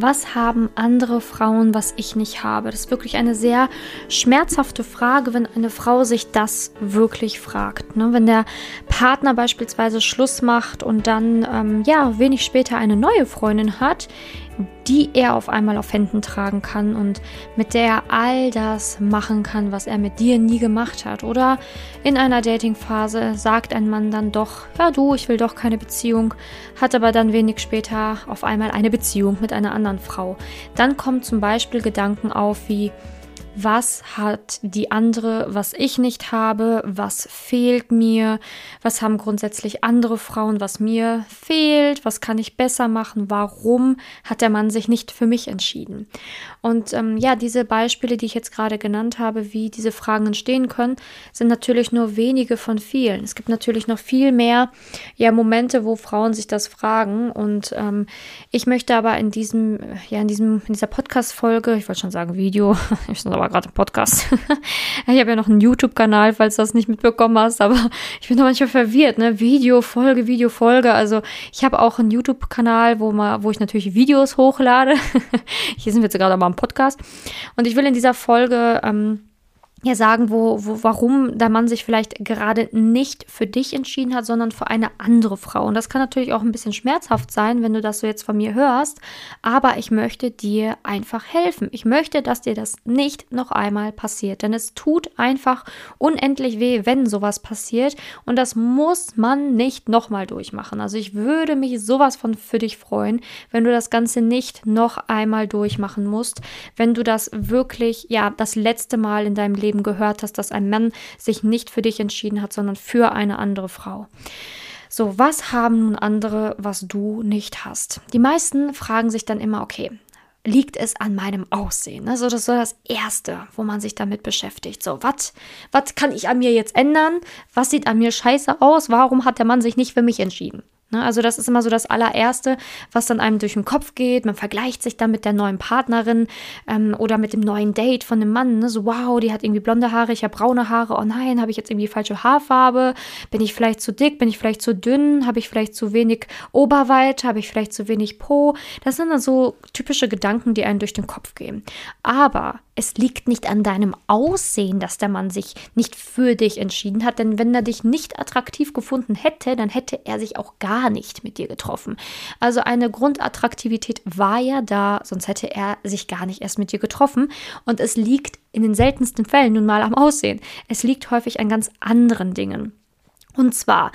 was 0.00 0.34
haben 0.34 0.68
andere 0.74 1.20
Frauen, 1.20 1.74
was 1.74 1.94
ich 1.96 2.16
nicht 2.16 2.44
habe? 2.44 2.70
Das 2.70 2.80
ist 2.80 2.90
wirklich 2.90 3.16
eine 3.16 3.34
sehr 3.34 3.68
schmerzhafte 4.08 4.84
Frage, 4.84 5.34
wenn 5.34 5.46
eine 5.46 5.70
Frau 5.70 6.04
sich 6.04 6.30
das 6.30 6.72
wirklich 6.80 7.40
fragt. 7.40 7.96
Ne? 7.96 8.12
Wenn 8.12 8.26
der 8.26 8.44
Partner 8.98 9.32
beispielsweise 9.32 10.00
Schluss 10.00 10.42
macht 10.42 10.82
und 10.82 11.06
dann 11.06 11.46
ähm, 11.48 11.84
ja 11.86 12.18
wenig 12.18 12.44
später 12.44 12.78
eine 12.78 12.96
neue 12.96 13.26
Freundin 13.26 13.78
hat, 13.78 14.08
die 14.88 15.10
er 15.14 15.36
auf 15.36 15.48
einmal 15.48 15.76
auf 15.76 15.92
Händen 15.92 16.20
tragen 16.20 16.62
kann 16.62 16.96
und 16.96 17.22
mit 17.54 17.74
der 17.74 17.84
er 17.84 18.02
all 18.08 18.50
das 18.50 18.98
machen 18.98 19.44
kann, 19.44 19.70
was 19.70 19.86
er 19.86 19.98
mit 19.98 20.18
dir 20.18 20.40
nie 20.40 20.58
gemacht 20.58 21.04
hat. 21.04 21.22
Oder 21.22 21.58
in 22.02 22.16
einer 22.16 22.42
Datingphase 22.42 23.34
sagt 23.36 23.72
ein 23.72 23.88
Mann 23.88 24.10
dann 24.10 24.32
doch, 24.32 24.62
ja 24.76 24.90
du, 24.90 25.14
ich 25.14 25.28
will 25.28 25.36
doch 25.36 25.54
keine 25.54 25.78
Beziehung, 25.78 26.34
hat 26.80 26.96
aber 26.96 27.12
dann 27.12 27.32
wenig 27.32 27.60
später 27.60 28.18
auf 28.26 28.42
einmal 28.42 28.72
eine 28.72 28.90
Beziehung 28.90 29.36
mit 29.40 29.52
einer 29.52 29.76
anderen 29.76 30.00
Frau. 30.00 30.36
Dann 30.74 30.96
kommen 30.96 31.22
zum 31.22 31.38
Beispiel 31.38 31.82
Gedanken 31.82 32.32
auf 32.32 32.68
wie, 32.68 32.90
was 33.60 34.16
hat 34.16 34.60
die 34.62 34.92
andere, 34.92 35.46
was 35.48 35.72
ich 35.72 35.98
nicht 35.98 36.30
habe, 36.30 36.82
was 36.86 37.28
fehlt 37.28 37.90
mir, 37.90 38.38
was 38.82 39.02
haben 39.02 39.18
grundsätzlich 39.18 39.82
andere 39.82 40.16
Frauen, 40.16 40.60
was 40.60 40.78
mir 40.78 41.24
fehlt, 41.28 42.04
was 42.04 42.20
kann 42.20 42.38
ich 42.38 42.56
besser 42.56 42.86
machen, 42.86 43.30
warum 43.30 43.96
hat 44.22 44.42
der 44.42 44.50
Mann 44.50 44.70
sich 44.70 44.86
nicht 44.86 45.10
für 45.10 45.26
mich 45.26 45.48
entschieden. 45.48 46.06
Und 46.60 46.92
ähm, 46.92 47.16
ja, 47.16 47.34
diese 47.34 47.64
Beispiele, 47.64 48.16
die 48.16 48.26
ich 48.26 48.34
jetzt 48.34 48.52
gerade 48.52 48.78
genannt 48.78 49.18
habe, 49.18 49.52
wie 49.52 49.70
diese 49.70 49.90
Fragen 49.90 50.26
entstehen 50.26 50.68
können, 50.68 50.96
sind 51.32 51.48
natürlich 51.48 51.90
nur 51.90 52.16
wenige 52.16 52.56
von 52.56 52.78
vielen. 52.78 53.24
Es 53.24 53.34
gibt 53.34 53.48
natürlich 53.48 53.88
noch 53.88 53.98
viel 53.98 54.30
mehr 54.30 54.70
ja, 55.16 55.32
Momente, 55.32 55.84
wo 55.84 55.96
Frauen 55.96 56.32
sich 56.32 56.46
das 56.46 56.68
fragen. 56.68 57.32
Und 57.32 57.74
ähm, 57.76 58.06
ich 58.52 58.66
möchte 58.66 58.94
aber 58.94 59.18
in 59.18 59.30
diesem, 59.30 59.80
ja, 60.10 60.20
in 60.20 60.28
diesem, 60.28 60.62
in 60.66 60.74
dieser 60.74 60.86
Podcast-Folge, 60.86 61.74
ich 61.74 61.88
wollte 61.88 62.02
schon 62.02 62.10
sagen 62.12 62.34
Video, 62.34 62.76
ich 63.12 63.26
aber 63.26 63.47
aber 63.48 63.52
gerade 63.52 63.68
im 63.68 63.74
Podcast. 63.74 64.26
ich 65.06 65.18
habe 65.18 65.30
ja 65.30 65.36
noch 65.36 65.48
einen 65.48 65.60
YouTube-Kanal, 65.60 66.34
falls 66.34 66.56
du 66.56 66.62
das 66.62 66.74
nicht 66.74 66.88
mitbekommen 66.88 67.38
hast, 67.38 67.60
aber 67.60 67.76
ich 68.20 68.28
bin 68.28 68.36
da 68.36 68.44
manchmal 68.44 68.68
verwirrt, 68.68 69.18
ne? 69.18 69.40
Video, 69.40 69.82
Folge, 69.82 70.26
Video, 70.26 70.48
Folge. 70.48 70.92
Also 70.92 71.22
ich 71.52 71.64
habe 71.64 71.80
auch 71.80 71.98
einen 71.98 72.10
YouTube-Kanal, 72.10 73.00
wo, 73.00 73.12
wo 73.12 73.50
ich 73.50 73.60
natürlich 73.60 73.94
Videos 73.94 74.36
hochlade. 74.36 74.94
Hier 75.76 75.92
sind 75.92 76.02
wir 76.02 76.06
jetzt 76.06 76.18
gerade 76.18 76.34
aber 76.34 76.46
am 76.46 76.56
Podcast. 76.56 77.00
Und 77.56 77.66
ich 77.66 77.76
will 77.76 77.86
in 77.86 77.94
dieser 77.94 78.14
Folge 78.14 78.80
ähm, 78.82 79.27
ja 79.84 79.94
sagen, 79.94 80.30
wo, 80.30 80.64
wo, 80.64 80.82
warum 80.82 81.38
der 81.38 81.48
Mann 81.48 81.68
sich 81.68 81.84
vielleicht 81.84 82.16
gerade 82.24 82.68
nicht 82.72 83.24
für 83.30 83.46
dich 83.46 83.74
entschieden 83.74 84.14
hat, 84.14 84.26
sondern 84.26 84.50
für 84.50 84.66
eine 84.66 84.90
andere 84.98 85.36
Frau. 85.36 85.66
Und 85.66 85.74
das 85.74 85.88
kann 85.88 86.00
natürlich 86.00 86.32
auch 86.32 86.42
ein 86.42 86.50
bisschen 86.50 86.72
schmerzhaft 86.72 87.30
sein, 87.30 87.62
wenn 87.62 87.74
du 87.74 87.80
das 87.80 88.00
so 88.00 88.06
jetzt 88.06 88.24
von 88.24 88.36
mir 88.36 88.54
hörst. 88.54 89.00
Aber 89.40 89.78
ich 89.78 89.90
möchte 89.90 90.30
dir 90.30 90.76
einfach 90.82 91.24
helfen. 91.26 91.68
Ich 91.70 91.84
möchte, 91.84 92.22
dass 92.22 92.40
dir 92.40 92.54
das 92.54 92.76
nicht 92.84 93.30
noch 93.32 93.52
einmal 93.52 93.92
passiert. 93.92 94.42
Denn 94.42 94.52
es 94.52 94.74
tut 94.74 95.16
einfach 95.16 95.64
unendlich 95.98 96.58
weh, 96.58 96.82
wenn 96.84 97.06
sowas 97.06 97.38
passiert. 97.40 97.94
Und 98.24 98.36
das 98.36 98.56
muss 98.56 99.16
man 99.16 99.54
nicht 99.54 99.88
nochmal 99.88 100.26
durchmachen. 100.26 100.80
Also 100.80 100.96
ich 100.96 101.14
würde 101.14 101.54
mich 101.54 101.80
sowas 101.80 102.16
von 102.16 102.34
für 102.34 102.58
dich 102.58 102.78
freuen, 102.78 103.20
wenn 103.52 103.62
du 103.62 103.70
das 103.70 103.90
Ganze 103.90 104.22
nicht 104.22 104.66
noch 104.66 104.96
einmal 105.06 105.46
durchmachen 105.46 106.04
musst. 106.04 106.40
Wenn 106.74 106.94
du 106.94 107.04
das 107.04 107.30
wirklich, 107.32 108.06
ja, 108.08 108.30
das 108.36 108.56
letzte 108.56 108.96
Mal 108.96 109.24
in 109.26 109.36
deinem 109.36 109.54
Leben 109.54 109.67
Leben 109.68 109.82
gehört 109.82 110.22
hast, 110.22 110.38
dass 110.38 110.50
ein 110.50 110.70
Mann 110.70 110.92
sich 111.18 111.42
nicht 111.42 111.68
für 111.68 111.82
dich 111.82 112.00
entschieden 112.00 112.40
hat, 112.40 112.54
sondern 112.54 112.76
für 112.76 113.12
eine 113.12 113.38
andere 113.38 113.68
Frau. 113.68 114.06
So, 114.88 115.18
was 115.18 115.52
haben 115.52 115.80
nun 115.80 115.96
andere, 115.96 116.56
was 116.58 116.80
du 116.80 117.22
nicht 117.22 117.66
hast? 117.66 118.00
Die 118.14 118.18
meisten 118.18 118.72
fragen 118.72 119.10
sich 119.10 119.26
dann 119.26 119.38
immer, 119.38 119.60
okay, 119.60 119.90
liegt 120.46 120.78
es 120.78 120.96
an 120.98 121.14
meinem 121.14 121.44
Aussehen? 121.50 122.08
Also 122.08 122.24
das 122.24 122.40
ist 122.40 122.46
so 122.46 122.52
das 122.52 122.76
Erste, 122.88 123.46
wo 123.54 123.62
man 123.64 123.82
sich 123.82 123.94
damit 123.94 124.22
beschäftigt. 124.22 124.82
So, 124.82 124.98
was 125.02 125.94
kann 125.94 126.12
ich 126.12 126.28
an 126.30 126.38
mir 126.38 126.52
jetzt 126.52 126.74
ändern? 126.74 127.20
Was 127.52 127.68
sieht 127.68 127.86
an 127.86 127.98
mir 127.98 128.12
scheiße 128.12 128.62
aus? 128.62 128.88
Warum 128.88 129.26
hat 129.26 129.38
der 129.38 129.46
Mann 129.46 129.60
sich 129.60 129.76
nicht 129.76 129.92
für 129.92 130.02
mich 130.02 130.20
entschieden? 130.20 130.62
Ne? 130.90 131.04
Also 131.04 131.20
das 131.20 131.38
ist 131.38 131.48
immer 131.48 131.62
so 131.62 131.68
das 131.68 131.86
allererste, 131.86 132.56
was 132.92 133.06
dann 133.06 133.20
einem 133.20 133.38
durch 133.38 133.54
den 133.54 133.64
Kopf 133.64 133.94
geht. 133.94 134.24
Man 134.24 134.34
vergleicht 134.34 134.82
sich 134.82 134.96
dann 134.96 135.10
mit 135.10 135.24
der 135.24 135.34
neuen 135.34 135.58
Partnerin 135.58 136.26
ähm, 136.66 136.96
oder 136.98 137.18
mit 137.18 137.34
dem 137.34 137.40
neuen 137.40 137.74
Date 137.74 138.04
von 138.04 138.20
dem 138.20 138.30
Mann. 138.30 138.60
Ne? 138.60 138.68
So, 138.70 138.86
wow, 138.86 139.20
die 139.20 139.32
hat 139.32 139.44
irgendwie 139.44 139.60
blonde 139.60 139.92
Haare, 139.92 140.12
ich 140.12 140.24
habe 140.24 140.36
braune 140.36 140.68
Haare. 140.68 140.96
Oh 140.98 141.04
nein, 141.04 141.40
habe 141.40 141.50
ich 141.50 141.56
jetzt 141.58 141.70
irgendwie 141.70 141.88
falsche 141.88 142.24
Haarfarbe? 142.24 142.94
Bin 143.30 143.42
ich 143.42 143.52
vielleicht 143.52 143.80
zu 143.80 143.92
dick? 143.92 144.18
Bin 144.18 144.28
ich 144.28 144.38
vielleicht 144.38 144.62
zu 144.62 144.74
dünn? 144.74 145.26
Habe 145.26 145.38
ich 145.38 145.48
vielleicht 145.48 145.74
zu 145.74 145.92
wenig 145.92 146.26
Oberweite? 146.52 147.28
Habe 147.28 147.38
ich 147.38 147.48
vielleicht 147.48 147.74
zu 147.74 147.86
wenig 147.88 148.18
Po? 148.18 148.56
Das 148.82 148.96
sind 148.96 149.10
dann 149.10 149.20
so 149.20 149.56
typische 149.74 150.08
Gedanken, 150.08 150.54
die 150.54 150.64
einem 150.64 150.78
durch 150.78 150.94
den 150.94 151.06
Kopf 151.06 151.34
gehen. 151.34 151.64
Aber 152.02 152.60
es 152.78 152.94
liegt 152.94 153.26
nicht 153.26 153.50
an 153.50 153.64
deinem 153.64 153.96
Aussehen, 154.06 154.78
dass 154.78 154.98
der 154.98 155.08
Mann 155.08 155.30
sich 155.30 155.54
nicht 155.74 155.96
für 155.96 156.36
dich 156.36 156.58
entschieden 156.58 157.04
hat, 157.04 157.18
denn 157.18 157.36
wenn 157.36 157.52
er 157.52 157.62
dich 157.62 157.82
nicht 157.82 158.20
attraktiv 158.20 158.72
gefunden 158.72 159.16
hätte, 159.16 159.56
dann 159.56 159.68
hätte 159.68 159.98
er 160.04 160.20
sich 160.20 160.36
auch 160.36 160.60
gar 160.60 160.77
nicht 160.90 161.24
mit 161.24 161.38
dir 161.38 161.48
getroffen. 161.48 161.96
Also 162.40 162.60
eine 162.60 162.90
Grundattraktivität 162.90 164.00
war 164.04 164.38
ja 164.38 164.62
da, 164.62 165.00
sonst 165.04 165.28
hätte 165.28 165.54
er 165.54 165.78
sich 165.84 166.06
gar 166.06 166.26
nicht 166.26 166.42
erst 166.42 166.58
mit 166.58 166.72
dir 166.72 166.78
getroffen 166.78 167.30
und 167.64 167.80
es 167.80 167.96
liegt 167.96 168.38
in 168.52 168.62
den 168.62 168.74
seltensten 168.74 169.24
Fällen 169.24 169.52
nun 169.52 169.66
mal 169.66 169.82
am 169.82 169.94
Aussehen. 169.94 170.40
Es 170.68 170.82
liegt 170.82 171.10
häufig 171.10 171.40
an 171.40 171.48
ganz 171.48 171.70
anderen 171.80 172.34
Dingen. 172.34 172.72
Und 173.36 173.54
zwar 173.54 173.92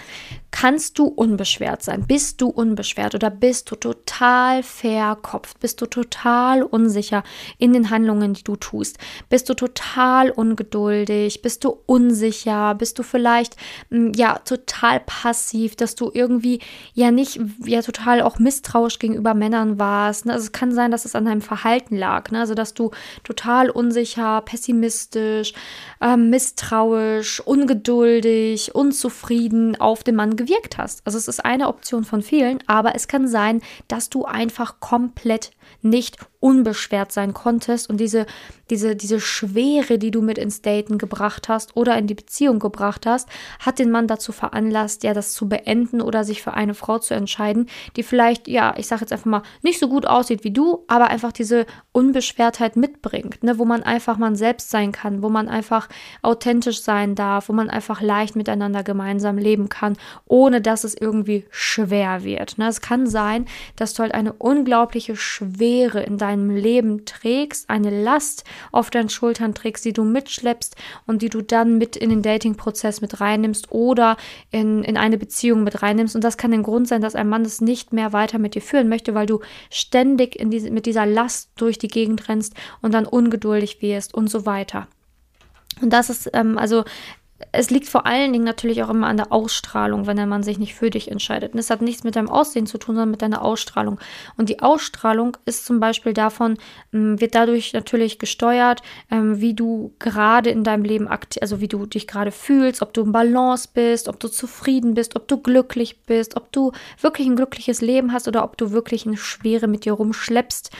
kannst 0.54 1.00
du 1.00 1.06
unbeschwert 1.06 1.82
sein? 1.82 2.06
Bist 2.08 2.40
du 2.40 2.48
unbeschwert 2.48 3.16
oder 3.16 3.32
bist 3.32 3.72
du 3.72 3.76
total 3.76 4.62
verkopft? 4.62 5.60
Bist 5.60 5.82
du 5.82 5.88
total 5.88 6.62
unsicher 6.62 7.24
in 7.58 7.74
den 7.74 7.90
Handlungen, 7.90 8.36
die 8.36 8.44
du 8.44 8.56
tust? 8.56 9.00
Bist 9.30 9.50
du 9.50 9.56
total 9.56 10.30
ungeduldig? 10.30 11.42
Bist 11.42 11.64
du 11.64 11.80
unsicher? 11.88 12.76
Bist 12.76 13.00
du 13.00 13.04
vielleicht 13.04 13.58
hm, 13.90 14.14
ja 14.14 14.38
total 14.46 15.00
passiv, 15.00 15.76
dass 15.76 15.96
du 15.96 16.12
irgendwie 16.14 16.60
ja 16.94 17.10
nicht 17.10 17.42
ja 17.66 17.82
total 17.82 18.22
auch 18.22 18.38
misstrauisch 18.38 19.00
gegenüber 19.00 19.34
Männern 19.34 19.80
warst? 19.80 20.28
Ne? 20.28 20.34
Also 20.34 20.46
es 20.46 20.52
kann 20.52 20.72
sein, 20.72 20.92
dass 20.92 21.06
es 21.06 21.16
an 21.16 21.26
deinem 21.26 21.42
Verhalten 21.42 21.98
lag, 21.98 22.30
ne? 22.30 22.42
also 22.42 22.54
dass 22.54 22.76
du 22.76 22.92
total 23.24 23.72
unsicher, 23.72 24.42
pessimistisch, 24.42 25.54
äh, 26.00 26.16
misstrauisch, 26.16 27.40
ungeduldig, 27.40 28.76
unzufrieden 28.76 29.82
auf 29.82 30.04
den 30.04 30.16
Mann 30.16 30.38
gewirkt 30.46 30.78
hast. 30.78 31.06
Also 31.06 31.18
es 31.18 31.28
ist 31.28 31.44
eine 31.44 31.68
Option 31.68 32.04
von 32.04 32.22
vielen, 32.22 32.60
aber 32.68 32.96
es 32.96 33.08
kann 33.08 33.28
sein, 33.28 33.62
dass 33.88 34.10
du 34.10 34.26
einfach 34.26 34.80
komplett 34.80 35.52
nicht 35.82 36.18
unbeschwert 36.44 37.14
sein 37.14 37.34
konntest 37.34 37.90
und 37.90 38.02
diese, 38.02 38.26
diese, 38.70 38.98
diese 38.98 39.22
Schwere, 39.22 39.98
die 39.98 40.12
du 40.12 40.22
mit 40.22 40.38
ins 40.38 40.62
Daten 40.62 40.98
gebracht 40.98 41.48
hast 41.48 41.78
oder 41.78 41.98
in 41.98 42.06
die 42.06 42.16
Beziehung 42.16 42.60
gebracht 42.60 43.06
hast, 43.06 43.30
hat 43.60 43.80
den 43.80 43.90
Mann 43.90 44.08
dazu 44.08 44.34
veranlasst, 44.34 45.06
ja, 45.06 45.14
das 45.14 45.32
zu 45.32 45.48
beenden 45.48 46.02
oder 46.02 46.26
sich 46.26 46.42
für 46.42 46.54
eine 46.54 46.74
Frau 46.74 47.00
zu 47.00 47.14
entscheiden, 47.14 47.70
die 47.96 48.04
vielleicht, 48.04 48.50
ja, 48.50 48.74
ich 48.78 48.88
sage 48.88 49.02
jetzt 49.02 49.14
einfach 49.14 49.26
mal, 49.26 49.44
nicht 49.62 49.80
so 49.80 49.88
gut 49.88 50.06
aussieht 50.06 50.44
wie 50.44 50.52
du, 50.52 50.84
aber 50.88 51.08
einfach 51.08 51.32
diese 51.32 51.66
Unbeschwertheit 51.94 52.76
mitbringt, 52.76 53.42
ne, 53.42 53.58
wo 53.58 53.64
man 53.64 53.82
einfach 53.82 54.18
man 54.18 54.36
selbst 54.36 54.70
sein 54.70 54.92
kann, 54.92 55.24
wo 55.24 55.30
man 55.30 55.48
einfach 55.48 55.88
authentisch 56.24 56.82
sein 56.82 57.16
darf, 57.16 57.48
wo 57.48 57.54
man 57.54 57.70
einfach 57.70 58.02
leicht 58.02 58.36
miteinander 58.36 58.84
gemeinsam 58.84 59.38
leben 59.38 59.70
kann, 59.70 59.96
ohne 60.26 60.60
dass 60.60 60.84
es 60.84 60.94
irgendwie 60.94 61.46
schwer 61.52 62.26
wird. 62.26 62.58
Ne. 62.58 62.68
Es 62.68 62.82
kann 62.82 63.08
sein, 63.08 63.46
dass 63.78 63.94
du 63.94 64.04
halt 64.04 64.14
eine 64.14 64.34
unglaubliche 64.34 65.16
Schwere 65.16 66.04
in 66.04 66.18
deinem 66.18 66.33
Leben 66.36 67.06
trägst, 67.06 67.70
eine 67.70 67.90
Last 68.04 68.44
auf 68.72 68.90
deinen 68.90 69.10
Schultern 69.10 69.54
trägst, 69.54 69.86
die 69.86 69.94
du 69.94 70.04
mitschleppst 70.04 70.76
und 71.06 71.22
die 71.22 71.30
du 71.30 71.42
dann 71.42 71.78
mit 71.78 71.96
in 71.96 72.10
den 72.10 72.22
Dating-Prozess 72.22 73.02
mit 73.02 73.22
reinnimmst 73.22 73.72
oder 73.72 74.18
in, 74.52 74.84
in 74.84 74.98
eine 74.98 75.18
Beziehung 75.18 75.64
mit 75.64 75.82
reinnimmst. 75.82 76.16
Und 76.16 76.24
das 76.24 76.38
kann 76.38 76.54
ein 76.54 76.64
Grund 76.64 76.88
sein, 76.88 77.02
dass 77.02 77.16
ein 77.16 77.30
Mann 77.30 77.44
es 77.44 77.62
nicht 77.62 77.94
mehr 77.94 78.14
weiter 78.14 78.40
mit 78.40 78.56
dir 78.56 78.62
führen 78.62 78.90
möchte, 78.90 79.14
weil 79.14 79.26
du 79.26 79.40
ständig 79.70 80.36
in 80.40 80.52
diese, 80.52 80.72
mit 80.72 80.86
dieser 80.86 81.06
Last 81.06 81.52
durch 81.56 81.78
die 81.78 81.88
Gegend 81.88 82.28
rennst 82.30 82.54
und 82.82 82.94
dann 82.94 83.06
ungeduldig 83.06 83.82
wirst 83.82 84.14
und 84.14 84.30
so 84.30 84.46
weiter. 84.46 84.88
Und 85.82 85.92
das 85.92 86.10
ist, 86.10 86.30
ähm, 86.34 86.58
also 86.58 86.84
es 87.52 87.70
liegt 87.70 87.88
vor 87.88 88.06
allen 88.06 88.34
Dingen 88.34 88.46
natürlich 88.46 88.84
auch 88.84 88.90
immer 88.90 89.08
an 89.08 89.18
der 89.18 89.32
Ausstrahlung, 89.32 90.08
wenn 90.08 90.18
der 90.18 90.26
Mann 90.26 90.44
sich 90.44 90.60
nicht 90.60 90.74
für 90.76 90.90
dich 90.90 91.12
entscheidet. 91.12 91.54
Und 91.54 91.60
es 91.60 91.70
hat 91.70 91.82
nichts 91.82 92.04
mit 92.04 92.16
deinem 92.16 92.30
Aussehen 92.30 92.66
zu 92.66 92.78
tun, 92.78 92.96
sondern 92.96 93.12
mit 93.12 93.22
deiner 93.22 93.44
Ausstrahlung. 93.44 94.00
Und 94.38 94.50
die 94.50 94.62
Ausstrahlung 94.62 95.38
ist 95.46 95.66
zum 95.66 95.80
Beispiel 95.80 96.14
davon, 96.14 96.58
ähm, 96.94 97.20
wird 97.20 97.36
dadurch 97.36 97.74
natürlich 97.74 98.20
gesteuert, 98.20 98.82
ähm, 99.12 99.42
wie 99.42 99.54
du 99.54 99.94
gerade 100.00 100.50
in 100.50 100.64
deinem 100.64 100.84
Leben 100.84 101.08
aktiv, 101.08 101.42
also 101.42 101.60
wie 101.60 101.68
du 101.68 101.86
dich 101.86 102.08
gerade 102.08 102.32
fühlst, 102.32 102.82
ob 102.82 102.94
du 102.94 103.02
im 103.02 103.12
Balance 103.12 103.70
bist, 103.74 104.08
ob 104.08 104.20
du 104.20 104.28
zufrieden 104.28 104.94
bist, 104.94 105.16
ob 105.16 105.28
du 105.28 105.38
glücklich 105.38 106.02
bist, 106.06 106.36
ob 106.38 106.52
du 106.52 106.72
wirklich 107.02 107.28
ein 107.28 107.36
glückliches 107.36 107.82
Leben 107.82 108.14
hast 108.14 108.28
oder 108.28 108.44
ob 108.44 108.58
du 108.58 108.72
wirklich 108.72 109.06
eine 109.06 109.18
Schwere 109.18 109.68
mit 109.68 109.86
dir 109.86 109.94
rumschleppst 109.94 110.72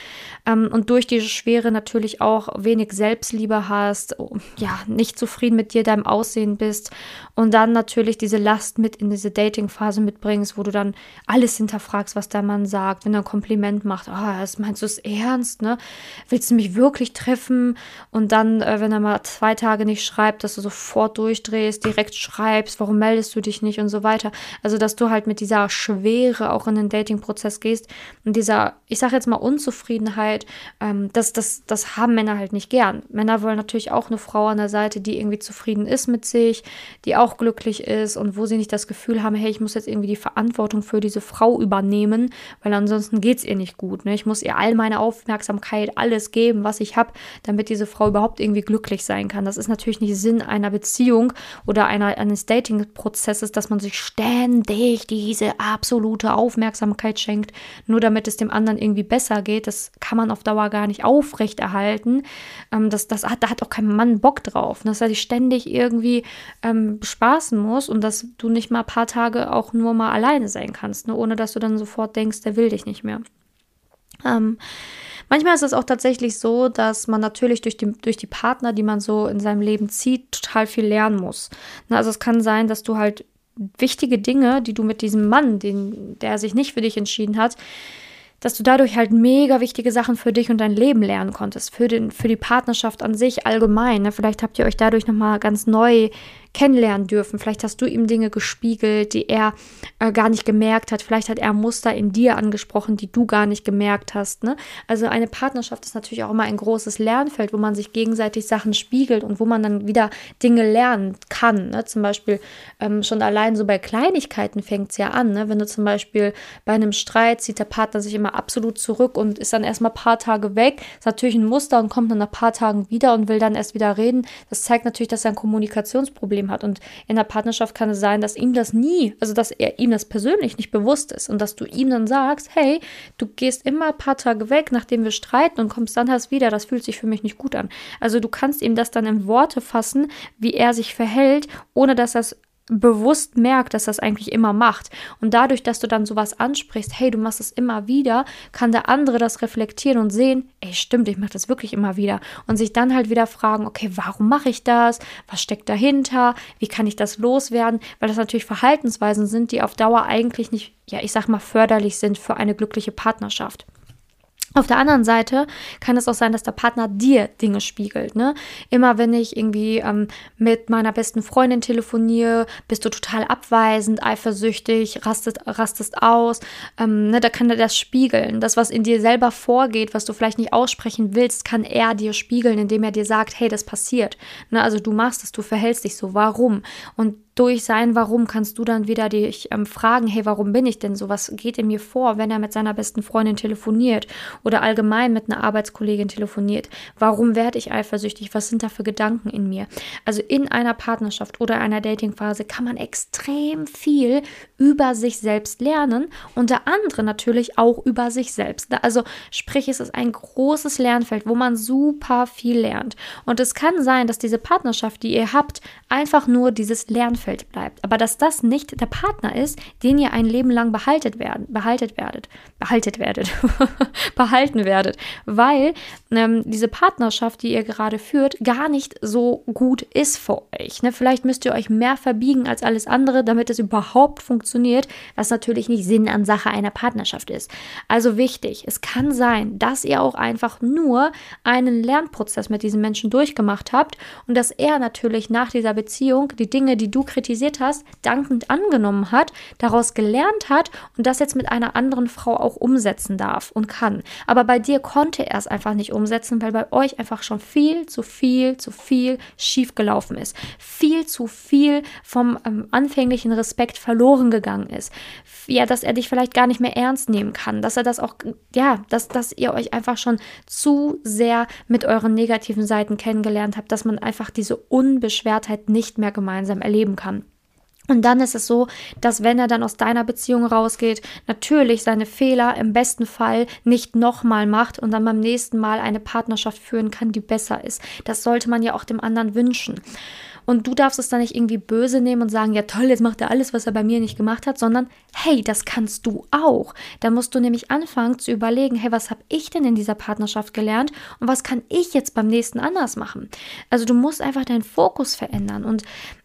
ähm, 0.46 0.68
und 0.72 0.90
durch 0.90 1.06
diese 1.06 1.28
Schwere 1.28 1.70
natürlich 1.70 2.20
auch 2.20 2.48
wenig 2.56 2.92
Selbstliebe 2.92 3.68
hast, 3.68 4.18
oh, 4.18 4.36
ja, 4.58 4.80
nicht 4.86 5.18
zufrieden 5.18 5.56
mit 5.56 5.74
dir, 5.74 5.82
deinem 5.82 6.06
Aussehen 6.06 6.53
zufrieden 6.54 6.56
bist 6.56 6.90
und 7.34 7.52
dann 7.52 7.72
natürlich 7.72 8.18
diese 8.18 8.38
Last 8.38 8.78
mit 8.78 8.96
in 8.96 9.10
diese 9.10 9.30
Dating-Phase 9.30 10.00
mitbringst, 10.00 10.56
wo 10.56 10.62
du 10.62 10.70
dann 10.70 10.94
alles 11.26 11.56
hinterfragst, 11.56 12.16
was 12.16 12.28
der 12.28 12.42
Mann 12.42 12.66
sagt, 12.66 13.04
wenn 13.04 13.14
er 13.14 13.20
ein 13.20 13.24
Kompliment 13.24 13.84
macht, 13.84 14.08
ah, 14.08 14.36
oh, 14.36 14.40
das 14.40 14.58
meinst 14.58 14.82
du 14.82 14.86
es 14.86 14.98
ernst, 14.98 15.62
ne? 15.62 15.78
Willst 16.28 16.50
du 16.50 16.54
mich 16.54 16.74
wirklich 16.74 17.12
treffen? 17.12 17.76
Und 18.10 18.32
dann, 18.32 18.60
äh, 18.60 18.80
wenn 18.80 18.92
er 18.92 19.00
mal 19.00 19.22
zwei 19.22 19.54
Tage 19.54 19.84
nicht 19.84 20.04
schreibt, 20.04 20.44
dass 20.44 20.54
du 20.54 20.60
sofort 20.60 21.18
durchdrehst, 21.18 21.84
direkt 21.84 22.14
schreibst, 22.14 22.80
warum 22.80 22.98
meldest 22.98 23.34
du 23.34 23.40
dich 23.40 23.62
nicht 23.62 23.80
und 23.80 23.88
so 23.88 24.02
weiter. 24.02 24.30
Also, 24.62 24.78
dass 24.78 24.96
du 24.96 25.10
halt 25.10 25.26
mit 25.26 25.40
dieser 25.40 25.68
Schwere 25.68 26.52
auch 26.52 26.66
in 26.66 26.76
den 26.76 26.88
Dating-Prozess 26.88 27.60
gehst 27.60 27.88
und 28.24 28.36
dieser, 28.36 28.74
ich 28.86 28.98
sag 28.98 29.12
jetzt 29.12 29.26
mal, 29.26 29.36
Unzufriedenheit, 29.36 30.46
ähm, 30.80 31.10
das, 31.12 31.32
das, 31.32 31.64
das 31.66 31.96
haben 31.96 32.14
Männer 32.14 32.38
halt 32.38 32.52
nicht 32.52 32.70
gern. 32.70 33.02
Männer 33.10 33.42
wollen 33.42 33.56
natürlich 33.56 33.90
auch 33.90 34.08
eine 34.08 34.18
Frau 34.18 34.46
an 34.48 34.58
der 34.58 34.68
Seite, 34.68 35.00
die 35.00 35.18
irgendwie 35.18 35.38
zufrieden 35.38 35.86
ist 35.86 36.06
mit 36.06 36.24
sich, 36.24 36.43
die 37.04 37.16
auch 37.16 37.36
glücklich 37.36 37.84
ist 37.84 38.16
und 38.16 38.36
wo 38.36 38.46
sie 38.46 38.56
nicht 38.56 38.72
das 38.72 38.86
Gefühl 38.86 39.22
haben, 39.22 39.34
hey, 39.34 39.50
ich 39.50 39.60
muss 39.60 39.74
jetzt 39.74 39.88
irgendwie 39.88 40.08
die 40.08 40.16
Verantwortung 40.16 40.82
für 40.82 41.00
diese 41.00 41.20
Frau 41.20 41.60
übernehmen, 41.60 42.30
weil 42.62 42.74
ansonsten 42.74 43.20
geht 43.20 43.38
es 43.38 43.44
ihr 43.44 43.56
nicht 43.56 43.76
gut. 43.76 44.04
Ne? 44.04 44.14
Ich 44.14 44.26
muss 44.26 44.42
ihr 44.42 44.56
all 44.56 44.74
meine 44.74 45.00
Aufmerksamkeit, 45.00 45.96
alles 45.96 46.30
geben, 46.30 46.64
was 46.64 46.80
ich 46.80 46.96
habe, 46.96 47.12
damit 47.42 47.68
diese 47.68 47.86
Frau 47.86 48.08
überhaupt 48.08 48.40
irgendwie 48.40 48.62
glücklich 48.62 49.04
sein 49.04 49.28
kann. 49.28 49.44
Das 49.44 49.56
ist 49.56 49.68
natürlich 49.68 50.00
nicht 50.00 50.16
Sinn 50.16 50.42
einer 50.42 50.70
Beziehung 50.70 51.32
oder 51.66 51.86
einer, 51.86 52.18
eines 52.18 52.46
Dating-Prozesses, 52.46 53.52
dass 53.52 53.70
man 53.70 53.80
sich 53.80 53.98
ständig 53.98 55.06
diese 55.06 55.58
absolute 55.58 56.34
Aufmerksamkeit 56.34 57.20
schenkt, 57.20 57.52
nur 57.86 58.00
damit 58.00 58.28
es 58.28 58.36
dem 58.36 58.50
anderen 58.50 58.78
irgendwie 58.78 59.02
besser 59.02 59.42
geht. 59.42 59.66
Das 59.66 59.92
kann 60.00 60.16
man 60.16 60.30
auf 60.30 60.42
Dauer 60.42 60.70
gar 60.70 60.86
nicht 60.86 61.04
aufrechterhalten. 61.04 62.22
Ähm, 62.72 62.90
das, 62.90 63.06
das 63.06 63.24
hat, 63.24 63.42
da 63.42 63.50
hat 63.50 63.62
auch 63.62 63.70
kein 63.70 63.86
Mann 63.86 64.20
Bock 64.20 64.42
drauf, 64.42 64.84
ne? 64.84 64.90
dass 64.90 65.00
er 65.00 65.08
sich 65.08 65.20
ständig 65.20 65.70
irgendwie 65.70 66.23
ähm, 66.62 66.98
bespaßen 66.98 67.58
muss 67.58 67.88
und 67.88 68.02
dass 68.02 68.26
du 68.38 68.48
nicht 68.48 68.70
mal 68.70 68.80
ein 68.80 68.86
paar 68.86 69.06
Tage 69.06 69.52
auch 69.52 69.72
nur 69.72 69.94
mal 69.94 70.12
alleine 70.12 70.48
sein 70.48 70.72
kannst, 70.72 71.08
ne? 71.08 71.14
ohne 71.14 71.36
dass 71.36 71.52
du 71.52 71.58
dann 71.58 71.78
sofort 71.78 72.16
denkst, 72.16 72.42
der 72.42 72.56
will 72.56 72.68
dich 72.68 72.86
nicht 72.86 73.04
mehr. 73.04 73.20
Ähm, 74.24 74.58
manchmal 75.28 75.54
ist 75.54 75.62
es 75.62 75.74
auch 75.74 75.84
tatsächlich 75.84 76.38
so, 76.38 76.68
dass 76.68 77.08
man 77.08 77.20
natürlich 77.20 77.60
durch 77.60 77.76
die, 77.76 77.92
durch 77.92 78.16
die 78.16 78.26
Partner, 78.26 78.72
die 78.72 78.82
man 78.82 79.00
so 79.00 79.26
in 79.26 79.40
seinem 79.40 79.60
Leben 79.60 79.88
zieht, 79.88 80.32
total 80.32 80.66
viel 80.66 80.86
lernen 80.86 81.16
muss. 81.16 81.50
Ne? 81.88 81.96
Also 81.96 82.10
es 82.10 82.18
kann 82.18 82.40
sein, 82.40 82.68
dass 82.68 82.82
du 82.82 82.96
halt 82.96 83.24
wichtige 83.78 84.18
Dinge, 84.18 84.62
die 84.62 84.74
du 84.74 84.82
mit 84.82 85.00
diesem 85.02 85.28
Mann, 85.28 85.58
den, 85.58 86.18
der 86.18 86.38
sich 86.38 86.54
nicht 86.54 86.74
für 86.74 86.80
dich 86.80 86.96
entschieden 86.96 87.38
hat, 87.38 87.56
dass 88.44 88.52
du 88.52 88.62
dadurch 88.62 88.94
halt 88.94 89.10
mega 89.10 89.60
wichtige 89.60 89.90
Sachen 89.90 90.16
für 90.16 90.30
dich 90.30 90.50
und 90.50 90.58
dein 90.58 90.72
Leben 90.72 91.00
lernen 91.02 91.32
konntest, 91.32 91.74
für, 91.74 91.88
den, 91.88 92.10
für 92.10 92.28
die 92.28 92.36
Partnerschaft 92.36 93.02
an 93.02 93.14
sich 93.14 93.46
allgemein. 93.46 94.02
Ne? 94.02 94.12
Vielleicht 94.12 94.42
habt 94.42 94.58
ihr 94.58 94.66
euch 94.66 94.76
dadurch 94.76 95.06
nochmal 95.06 95.38
ganz 95.38 95.66
neu 95.66 96.10
kennenlernen 96.54 97.06
dürfen. 97.06 97.38
Vielleicht 97.38 97.64
hast 97.64 97.82
du 97.82 97.86
ihm 97.86 98.06
Dinge 98.06 98.30
gespiegelt, 98.30 99.12
die 99.12 99.28
er 99.28 99.52
äh, 99.98 100.12
gar 100.12 100.28
nicht 100.28 100.44
gemerkt 100.44 100.92
hat. 100.92 101.02
Vielleicht 101.02 101.28
hat 101.28 101.38
er 101.38 101.52
Muster 101.52 101.92
in 101.92 102.12
dir 102.12 102.36
angesprochen, 102.36 102.96
die 102.96 103.10
du 103.10 103.26
gar 103.26 103.44
nicht 103.44 103.64
gemerkt 103.64 104.14
hast. 104.14 104.44
Ne? 104.44 104.56
Also 104.86 105.06
eine 105.06 105.26
Partnerschaft 105.26 105.84
ist 105.84 105.94
natürlich 105.94 106.24
auch 106.24 106.30
immer 106.30 106.44
ein 106.44 106.56
großes 106.56 106.98
Lernfeld, 106.98 107.52
wo 107.52 107.58
man 107.58 107.74
sich 107.74 107.92
gegenseitig 107.92 108.46
Sachen 108.46 108.72
spiegelt 108.72 109.24
und 109.24 109.40
wo 109.40 109.44
man 109.44 109.62
dann 109.62 109.86
wieder 109.86 110.10
Dinge 110.42 110.70
lernen 110.70 111.16
kann. 111.28 111.70
Ne? 111.70 111.84
Zum 111.84 112.02
Beispiel 112.02 112.40
ähm, 112.80 113.02
schon 113.02 113.20
allein 113.20 113.56
so 113.56 113.64
bei 113.64 113.78
Kleinigkeiten 113.78 114.62
fängt 114.62 114.92
es 114.92 114.96
ja 114.96 115.10
an. 115.10 115.32
Ne? 115.32 115.48
Wenn 115.48 115.58
du 115.58 115.66
zum 115.66 115.84
Beispiel 115.84 116.32
bei 116.64 116.72
einem 116.72 116.92
Streit 116.92 117.40
zieht 117.40 117.58
der 117.58 117.64
Partner 117.64 118.00
sich 118.00 118.14
immer 118.14 118.34
absolut 118.34 118.78
zurück 118.78 119.18
und 119.18 119.38
ist 119.40 119.52
dann 119.52 119.64
erstmal 119.64 119.90
ein 119.90 119.94
paar 119.94 120.18
Tage 120.20 120.54
weg. 120.54 120.82
Ist 120.98 121.06
natürlich 121.06 121.34
ein 121.34 121.44
Muster 121.44 121.80
und 121.80 121.88
kommt 121.88 122.10
dann 122.10 122.18
nach 122.18 122.28
ein 122.28 122.32
paar 122.32 122.52
Tagen 122.52 122.88
wieder 122.90 123.14
und 123.14 123.28
will 123.28 123.40
dann 123.40 123.56
erst 123.56 123.74
wieder 123.74 123.96
reden. 123.96 124.26
Das 124.50 124.62
zeigt 124.62 124.84
natürlich, 124.84 125.08
dass 125.08 125.24
er 125.24 125.32
ein 125.32 125.34
Kommunikationsproblem 125.34 126.43
Problem 126.44 126.50
hat. 126.50 126.64
Und 126.64 126.80
in 127.06 127.16
der 127.16 127.24
Partnerschaft 127.24 127.74
kann 127.74 127.90
es 127.90 128.00
sein, 128.00 128.20
dass 128.20 128.36
ihm 128.36 128.52
das 128.52 128.72
nie, 128.72 129.14
also 129.20 129.34
dass 129.34 129.50
er 129.50 129.78
ihm 129.78 129.90
das 129.90 130.04
persönlich 130.04 130.56
nicht 130.56 130.70
bewusst 130.70 131.12
ist 131.12 131.28
und 131.28 131.40
dass 131.40 131.56
du 131.56 131.64
ihm 131.64 131.90
dann 131.90 132.06
sagst, 132.06 132.50
hey, 132.54 132.80
du 133.18 133.26
gehst 133.26 133.66
immer 133.66 133.88
ein 133.88 133.98
paar 133.98 134.16
Tage 134.16 134.50
weg, 134.50 134.72
nachdem 134.72 135.04
wir 135.04 135.10
streiten 135.10 135.60
und 135.60 135.68
kommst 135.68 135.96
dann 135.96 136.08
erst 136.08 136.30
wieder. 136.30 136.50
Das 136.50 136.66
fühlt 136.66 136.84
sich 136.84 136.98
für 136.98 137.06
mich 137.06 137.22
nicht 137.22 137.38
gut 137.38 137.54
an. 137.54 137.68
Also 138.00 138.20
du 138.20 138.28
kannst 138.28 138.62
ihm 138.62 138.74
das 138.74 138.90
dann 138.90 139.06
in 139.06 139.26
Worte 139.26 139.60
fassen, 139.60 140.10
wie 140.38 140.54
er 140.54 140.74
sich 140.74 140.94
verhält, 140.94 141.48
ohne 141.74 141.94
dass 141.94 142.12
das 142.12 142.36
bewusst 142.66 143.36
merkt, 143.36 143.74
dass 143.74 143.84
das 143.84 143.98
eigentlich 143.98 144.32
immer 144.32 144.52
macht. 144.52 144.90
Und 145.20 145.34
dadurch, 145.34 145.62
dass 145.62 145.80
du 145.80 145.86
dann 145.86 146.06
sowas 146.06 146.38
ansprichst, 146.40 146.98
hey, 146.98 147.10
du 147.10 147.18
machst 147.18 147.40
es 147.40 147.50
immer 147.50 147.86
wieder, 147.86 148.24
kann 148.52 148.72
der 148.72 148.88
andere 148.88 149.18
das 149.18 149.42
reflektieren 149.42 149.98
und 149.98 150.10
sehen, 150.10 150.48
ey, 150.60 150.72
stimmt, 150.72 151.08
ich 151.08 151.18
mache 151.18 151.32
das 151.32 151.48
wirklich 151.48 151.72
immer 151.72 151.96
wieder. 151.96 152.20
Und 152.46 152.56
sich 152.56 152.72
dann 152.72 152.94
halt 152.94 153.10
wieder 153.10 153.26
fragen, 153.26 153.66
okay, 153.66 153.90
warum 153.94 154.28
mache 154.28 154.48
ich 154.48 154.64
das? 154.64 154.98
Was 155.28 155.42
steckt 155.42 155.68
dahinter? 155.68 156.34
Wie 156.58 156.68
kann 156.68 156.86
ich 156.86 156.96
das 156.96 157.18
loswerden? 157.18 157.80
Weil 158.00 158.08
das 158.08 158.16
natürlich 158.16 158.46
Verhaltensweisen 158.46 159.26
sind, 159.26 159.52
die 159.52 159.62
auf 159.62 159.74
Dauer 159.74 160.04
eigentlich 160.04 160.50
nicht, 160.50 160.74
ja, 160.88 161.00
ich 161.02 161.12
sag 161.12 161.28
mal, 161.28 161.40
förderlich 161.40 161.98
sind 161.98 162.16
für 162.18 162.36
eine 162.36 162.54
glückliche 162.54 162.92
Partnerschaft. 162.92 163.66
Auf 164.56 164.68
der 164.68 164.78
anderen 164.78 165.02
Seite 165.02 165.48
kann 165.80 165.96
es 165.96 166.06
auch 166.06 166.14
sein, 166.14 166.30
dass 166.30 166.44
der 166.44 166.52
Partner 166.52 166.86
dir 166.86 167.26
Dinge 167.26 167.60
spiegelt. 167.60 168.14
Ne? 168.14 168.34
Immer 168.70 168.98
wenn 168.98 169.12
ich 169.12 169.36
irgendwie 169.36 169.78
ähm, 169.78 170.06
mit 170.38 170.70
meiner 170.70 170.92
besten 170.92 171.22
Freundin 171.22 171.60
telefoniere, 171.60 172.46
bist 172.68 172.84
du 172.84 172.88
total 172.88 173.24
abweisend, 173.24 174.04
eifersüchtig, 174.04 175.04
rastest, 175.04 175.40
rastest 175.46 176.00
aus. 176.02 176.38
Ähm, 176.78 177.10
ne? 177.10 177.18
Da 177.18 177.30
kann 177.30 177.50
er 177.50 177.56
das 177.56 177.76
spiegeln. 177.76 178.40
Das, 178.40 178.56
was 178.56 178.70
in 178.70 178.84
dir 178.84 179.00
selber 179.00 179.32
vorgeht, 179.32 179.92
was 179.92 180.04
du 180.04 180.12
vielleicht 180.12 180.38
nicht 180.38 180.52
aussprechen 180.52 181.16
willst, 181.16 181.44
kann 181.44 181.64
er 181.64 181.94
dir 181.94 182.12
spiegeln, 182.12 182.58
indem 182.58 182.84
er 182.84 182.92
dir 182.92 183.04
sagt, 183.04 183.40
hey, 183.40 183.48
das 183.48 183.64
passiert. 183.64 184.16
Ne? 184.50 184.62
Also 184.62 184.78
du 184.78 184.92
machst 184.92 185.24
es, 185.24 185.32
du 185.32 185.42
verhältst 185.42 185.82
dich 185.82 185.96
so. 185.96 186.14
Warum? 186.14 186.62
Und 186.94 187.16
durch 187.34 187.64
sein 187.64 187.94
Warum 187.94 188.26
kannst 188.26 188.58
du 188.58 188.64
dann 188.64 188.86
wieder 188.86 189.08
dich 189.08 189.48
ähm, 189.50 189.66
fragen, 189.66 190.06
hey, 190.06 190.24
warum 190.24 190.52
bin 190.52 190.66
ich 190.66 190.78
denn 190.78 190.94
so? 190.94 191.08
Was 191.08 191.32
geht 191.34 191.58
in 191.58 191.66
mir 191.66 191.80
vor, 191.80 192.16
wenn 192.16 192.30
er 192.30 192.38
mit 192.38 192.52
seiner 192.52 192.74
besten 192.74 193.02
Freundin 193.02 193.36
telefoniert 193.36 194.06
oder 194.44 194.62
allgemein 194.62 195.12
mit 195.12 195.30
einer 195.30 195.42
Arbeitskollegin 195.42 196.08
telefoniert? 196.08 196.68
Warum 196.98 197.34
werde 197.34 197.58
ich 197.58 197.72
eifersüchtig? 197.72 198.34
Was 198.34 198.48
sind 198.48 198.62
da 198.62 198.68
für 198.68 198.84
Gedanken 198.84 199.30
in 199.30 199.48
mir? 199.48 199.66
Also 200.04 200.22
in 200.22 200.50
einer 200.50 200.74
Partnerschaft 200.74 201.40
oder 201.40 201.58
einer 201.58 201.80
Datingphase 201.80 202.44
kann 202.44 202.64
man 202.64 202.76
extrem 202.76 203.66
viel 203.66 204.22
über 204.56 204.94
sich 204.94 205.18
selbst 205.18 205.60
lernen, 205.60 206.06
unter 206.34 206.68
anderem 206.68 207.04
natürlich 207.04 207.58
auch 207.58 207.84
über 207.84 208.10
sich 208.10 208.32
selbst. 208.32 208.72
Also 208.82 209.02
sprich, 209.30 209.68
es 209.68 209.80
ist 209.80 209.94
ein 209.94 210.12
großes 210.12 210.78
Lernfeld, 210.78 211.26
wo 211.26 211.34
man 211.34 211.56
super 211.56 212.26
viel 212.26 212.60
lernt. 212.60 212.94
Und 213.24 213.40
es 213.40 213.54
kann 213.54 213.82
sein, 213.82 214.06
dass 214.06 214.18
diese 214.18 214.38
Partnerschaft, 214.38 215.02
die 215.02 215.14
ihr 215.14 215.32
habt, 215.32 215.60
einfach 215.88 216.26
nur 216.26 216.52
dieses 216.52 216.88
Lernfeld 216.88 217.23
Umfeld 217.24 217.50
bleibt. 217.52 217.82
Aber 217.82 217.96
dass 217.96 218.18
das 218.18 218.42
nicht 218.42 218.80
der 218.80 218.86
Partner 218.86 219.34
ist, 219.34 219.58
den 219.82 219.98
ihr 219.98 220.12
ein 220.12 220.26
Leben 220.26 220.50
lang 220.50 220.72
behaltet 220.72 221.18
werden, 221.18 221.46
behaltet 221.48 221.96
werdet, 221.96 222.28
behaltet 222.58 222.98
werdet, 222.98 223.30
behalten 224.14 224.64
werdet, 224.64 224.96
weil 225.24 225.72
ähm, 226.10 226.42
diese 226.44 226.68
Partnerschaft, 226.68 227.42
die 227.42 227.52
ihr 227.52 227.64
gerade 227.64 227.98
führt, 227.98 228.36
gar 228.44 228.68
nicht 228.68 228.96
so 229.00 229.42
gut 229.52 229.82
ist 229.82 230.18
für 230.18 230.42
euch. 230.58 230.82
Ne? 230.82 230.92
Vielleicht 230.92 231.24
müsst 231.24 231.44
ihr 231.44 231.52
euch 231.52 231.70
mehr 231.70 231.96
verbiegen 231.96 232.46
als 232.46 232.62
alles 232.62 232.86
andere, 232.86 233.24
damit 233.24 233.48
es 233.48 233.58
überhaupt 233.58 234.22
funktioniert, 234.22 234.86
was 235.16 235.30
natürlich 235.30 235.68
nicht 235.68 235.84
Sinn 235.84 236.08
an 236.08 236.24
Sache 236.24 236.50
einer 236.50 236.70
Partnerschaft 236.70 237.30
ist. 237.30 237.50
Also 237.88 238.16
wichtig, 238.18 238.64
es 238.66 238.80
kann 238.82 239.12
sein, 239.12 239.58
dass 239.58 239.84
ihr 239.84 240.02
auch 240.02 240.14
einfach 240.14 240.60
nur 240.60 241.12
einen 241.42 241.82
Lernprozess 241.82 242.50
mit 242.50 242.62
diesem 242.62 242.80
Menschen 242.80 243.08
durchgemacht 243.08 243.72
habt 243.72 243.96
und 244.26 244.36
dass 244.36 244.50
er 244.50 244.78
natürlich 244.78 245.30
nach 245.30 245.50
dieser 245.50 245.72
Beziehung 245.72 246.28
die 246.36 246.50
Dinge, 246.50 246.76
die 246.76 246.90
du 246.90 247.02
kritisiert 247.14 247.60
hast, 247.60 247.84
dankend 248.02 248.50
angenommen 248.50 249.12
hat, 249.12 249.32
daraus 249.58 249.94
gelernt 249.94 250.48
hat 250.48 250.70
und 250.96 251.06
das 251.06 251.20
jetzt 251.20 251.36
mit 251.36 251.48
einer 251.50 251.76
anderen 251.76 252.08
Frau 252.08 252.36
auch 252.36 252.56
umsetzen 252.56 253.16
darf 253.16 253.52
und 253.52 253.68
kann. 253.68 254.02
Aber 254.26 254.42
bei 254.44 254.58
dir 254.58 254.80
konnte 254.80 255.26
er 255.26 255.38
es 255.38 255.46
einfach 255.46 255.74
nicht 255.74 255.92
umsetzen, 255.92 256.42
weil 256.42 256.50
bei 256.50 256.72
euch 256.72 256.98
einfach 256.98 257.22
schon 257.22 257.38
viel 257.38 257.86
zu 257.86 258.02
viel, 258.02 258.56
zu 258.56 258.72
viel 258.72 259.18
schief 259.36 259.76
gelaufen 259.76 260.16
ist. 260.16 260.36
Viel 260.58 261.06
zu 261.06 261.28
viel 261.28 261.82
vom 262.02 262.36
ähm, 262.44 262.66
anfänglichen 262.72 263.32
Respekt 263.32 263.78
verloren 263.78 264.32
gegangen 264.32 264.68
ist. 264.68 264.92
Ja, 265.46 265.66
dass 265.66 265.84
er 265.84 265.92
dich 265.92 266.08
vielleicht 266.08 266.34
gar 266.34 266.48
nicht 266.48 266.60
mehr 266.60 266.76
ernst 266.76 267.08
nehmen 267.08 267.32
kann, 267.32 267.62
dass 267.62 267.76
er 267.76 267.84
das 267.84 268.00
auch, 268.00 268.16
ja, 268.54 268.82
dass, 268.88 269.06
dass 269.06 269.32
ihr 269.32 269.54
euch 269.54 269.72
einfach 269.72 269.98
schon 269.98 270.18
zu 270.46 270.98
sehr 271.04 271.46
mit 271.68 271.84
euren 271.84 272.14
negativen 272.14 272.66
Seiten 272.66 272.96
kennengelernt 272.96 273.56
habt, 273.56 273.70
dass 273.70 273.84
man 273.84 273.98
einfach 273.98 274.30
diese 274.30 274.56
Unbeschwertheit 274.56 275.68
nicht 275.68 275.98
mehr 275.98 276.10
gemeinsam 276.10 276.60
erleben 276.60 276.96
kann 276.96 277.03
kann. 277.04 277.24
Und 277.86 278.02
dann 278.02 278.20
ist 278.20 278.34
es 278.34 278.46
so, 278.46 278.66
dass 279.02 279.22
wenn 279.22 279.38
er 279.38 279.46
dann 279.46 279.62
aus 279.62 279.76
deiner 279.76 280.04
Beziehung 280.04 280.46
rausgeht, 280.46 281.02
natürlich 281.26 281.82
seine 281.82 282.06
Fehler 282.06 282.56
im 282.56 282.72
besten 282.72 283.04
Fall 283.04 283.46
nicht 283.64 283.94
nochmal 283.94 284.46
macht 284.46 284.78
und 284.78 284.90
dann 284.90 285.04
beim 285.04 285.20
nächsten 285.20 285.58
Mal 285.58 285.80
eine 285.80 286.00
Partnerschaft 286.00 286.58
führen 286.58 286.90
kann, 286.90 287.12
die 287.12 287.20
besser 287.20 287.62
ist. 287.62 287.82
Das 288.04 288.22
sollte 288.22 288.48
man 288.48 288.62
ja 288.62 288.72
auch 288.74 288.84
dem 288.84 289.00
anderen 289.00 289.34
wünschen. 289.34 289.82
Und 290.46 290.66
du 290.66 290.74
darfst 290.74 290.98
es 290.98 291.08
dann 291.08 291.20
nicht 291.20 291.34
irgendwie 291.34 291.58
böse 291.58 292.00
nehmen 292.00 292.22
und 292.22 292.28
sagen, 292.28 292.52
ja 292.52 292.62
toll, 292.62 292.84
jetzt 292.84 293.00
macht 293.00 293.20
er 293.20 293.30
alles, 293.30 293.52
was 293.52 293.66
er 293.66 293.72
bei 293.72 293.82
mir 293.82 294.00
nicht 294.00 294.16
gemacht 294.16 294.46
hat, 294.46 294.58
sondern 294.58 294.88
hey, 295.14 295.42
das 295.42 295.64
kannst 295.64 296.06
du 296.06 296.26
auch. 296.30 296.74
Da 297.00 297.10
musst 297.10 297.34
du 297.34 297.40
nämlich 297.40 297.70
anfangen 297.70 298.18
zu 298.18 298.30
überlegen, 298.30 298.76
hey, 298.76 298.92
was 298.92 299.10
habe 299.10 299.22
ich 299.28 299.50
denn 299.50 299.64
in 299.64 299.74
dieser 299.74 299.94
Partnerschaft 299.94 300.52
gelernt 300.52 300.92
und 301.20 301.28
was 301.28 301.42
kann 301.42 301.62
ich 301.68 301.94
jetzt 301.94 302.14
beim 302.14 302.26
nächsten 302.26 302.60
anders 302.60 302.96
machen? 302.96 303.30
Also 303.70 303.84
du 303.84 303.94
musst 303.94 304.20
einfach 304.20 304.44
deinen 304.44 304.62
Fokus 304.62 305.14
verändern 305.14 305.64
und 305.64 305.82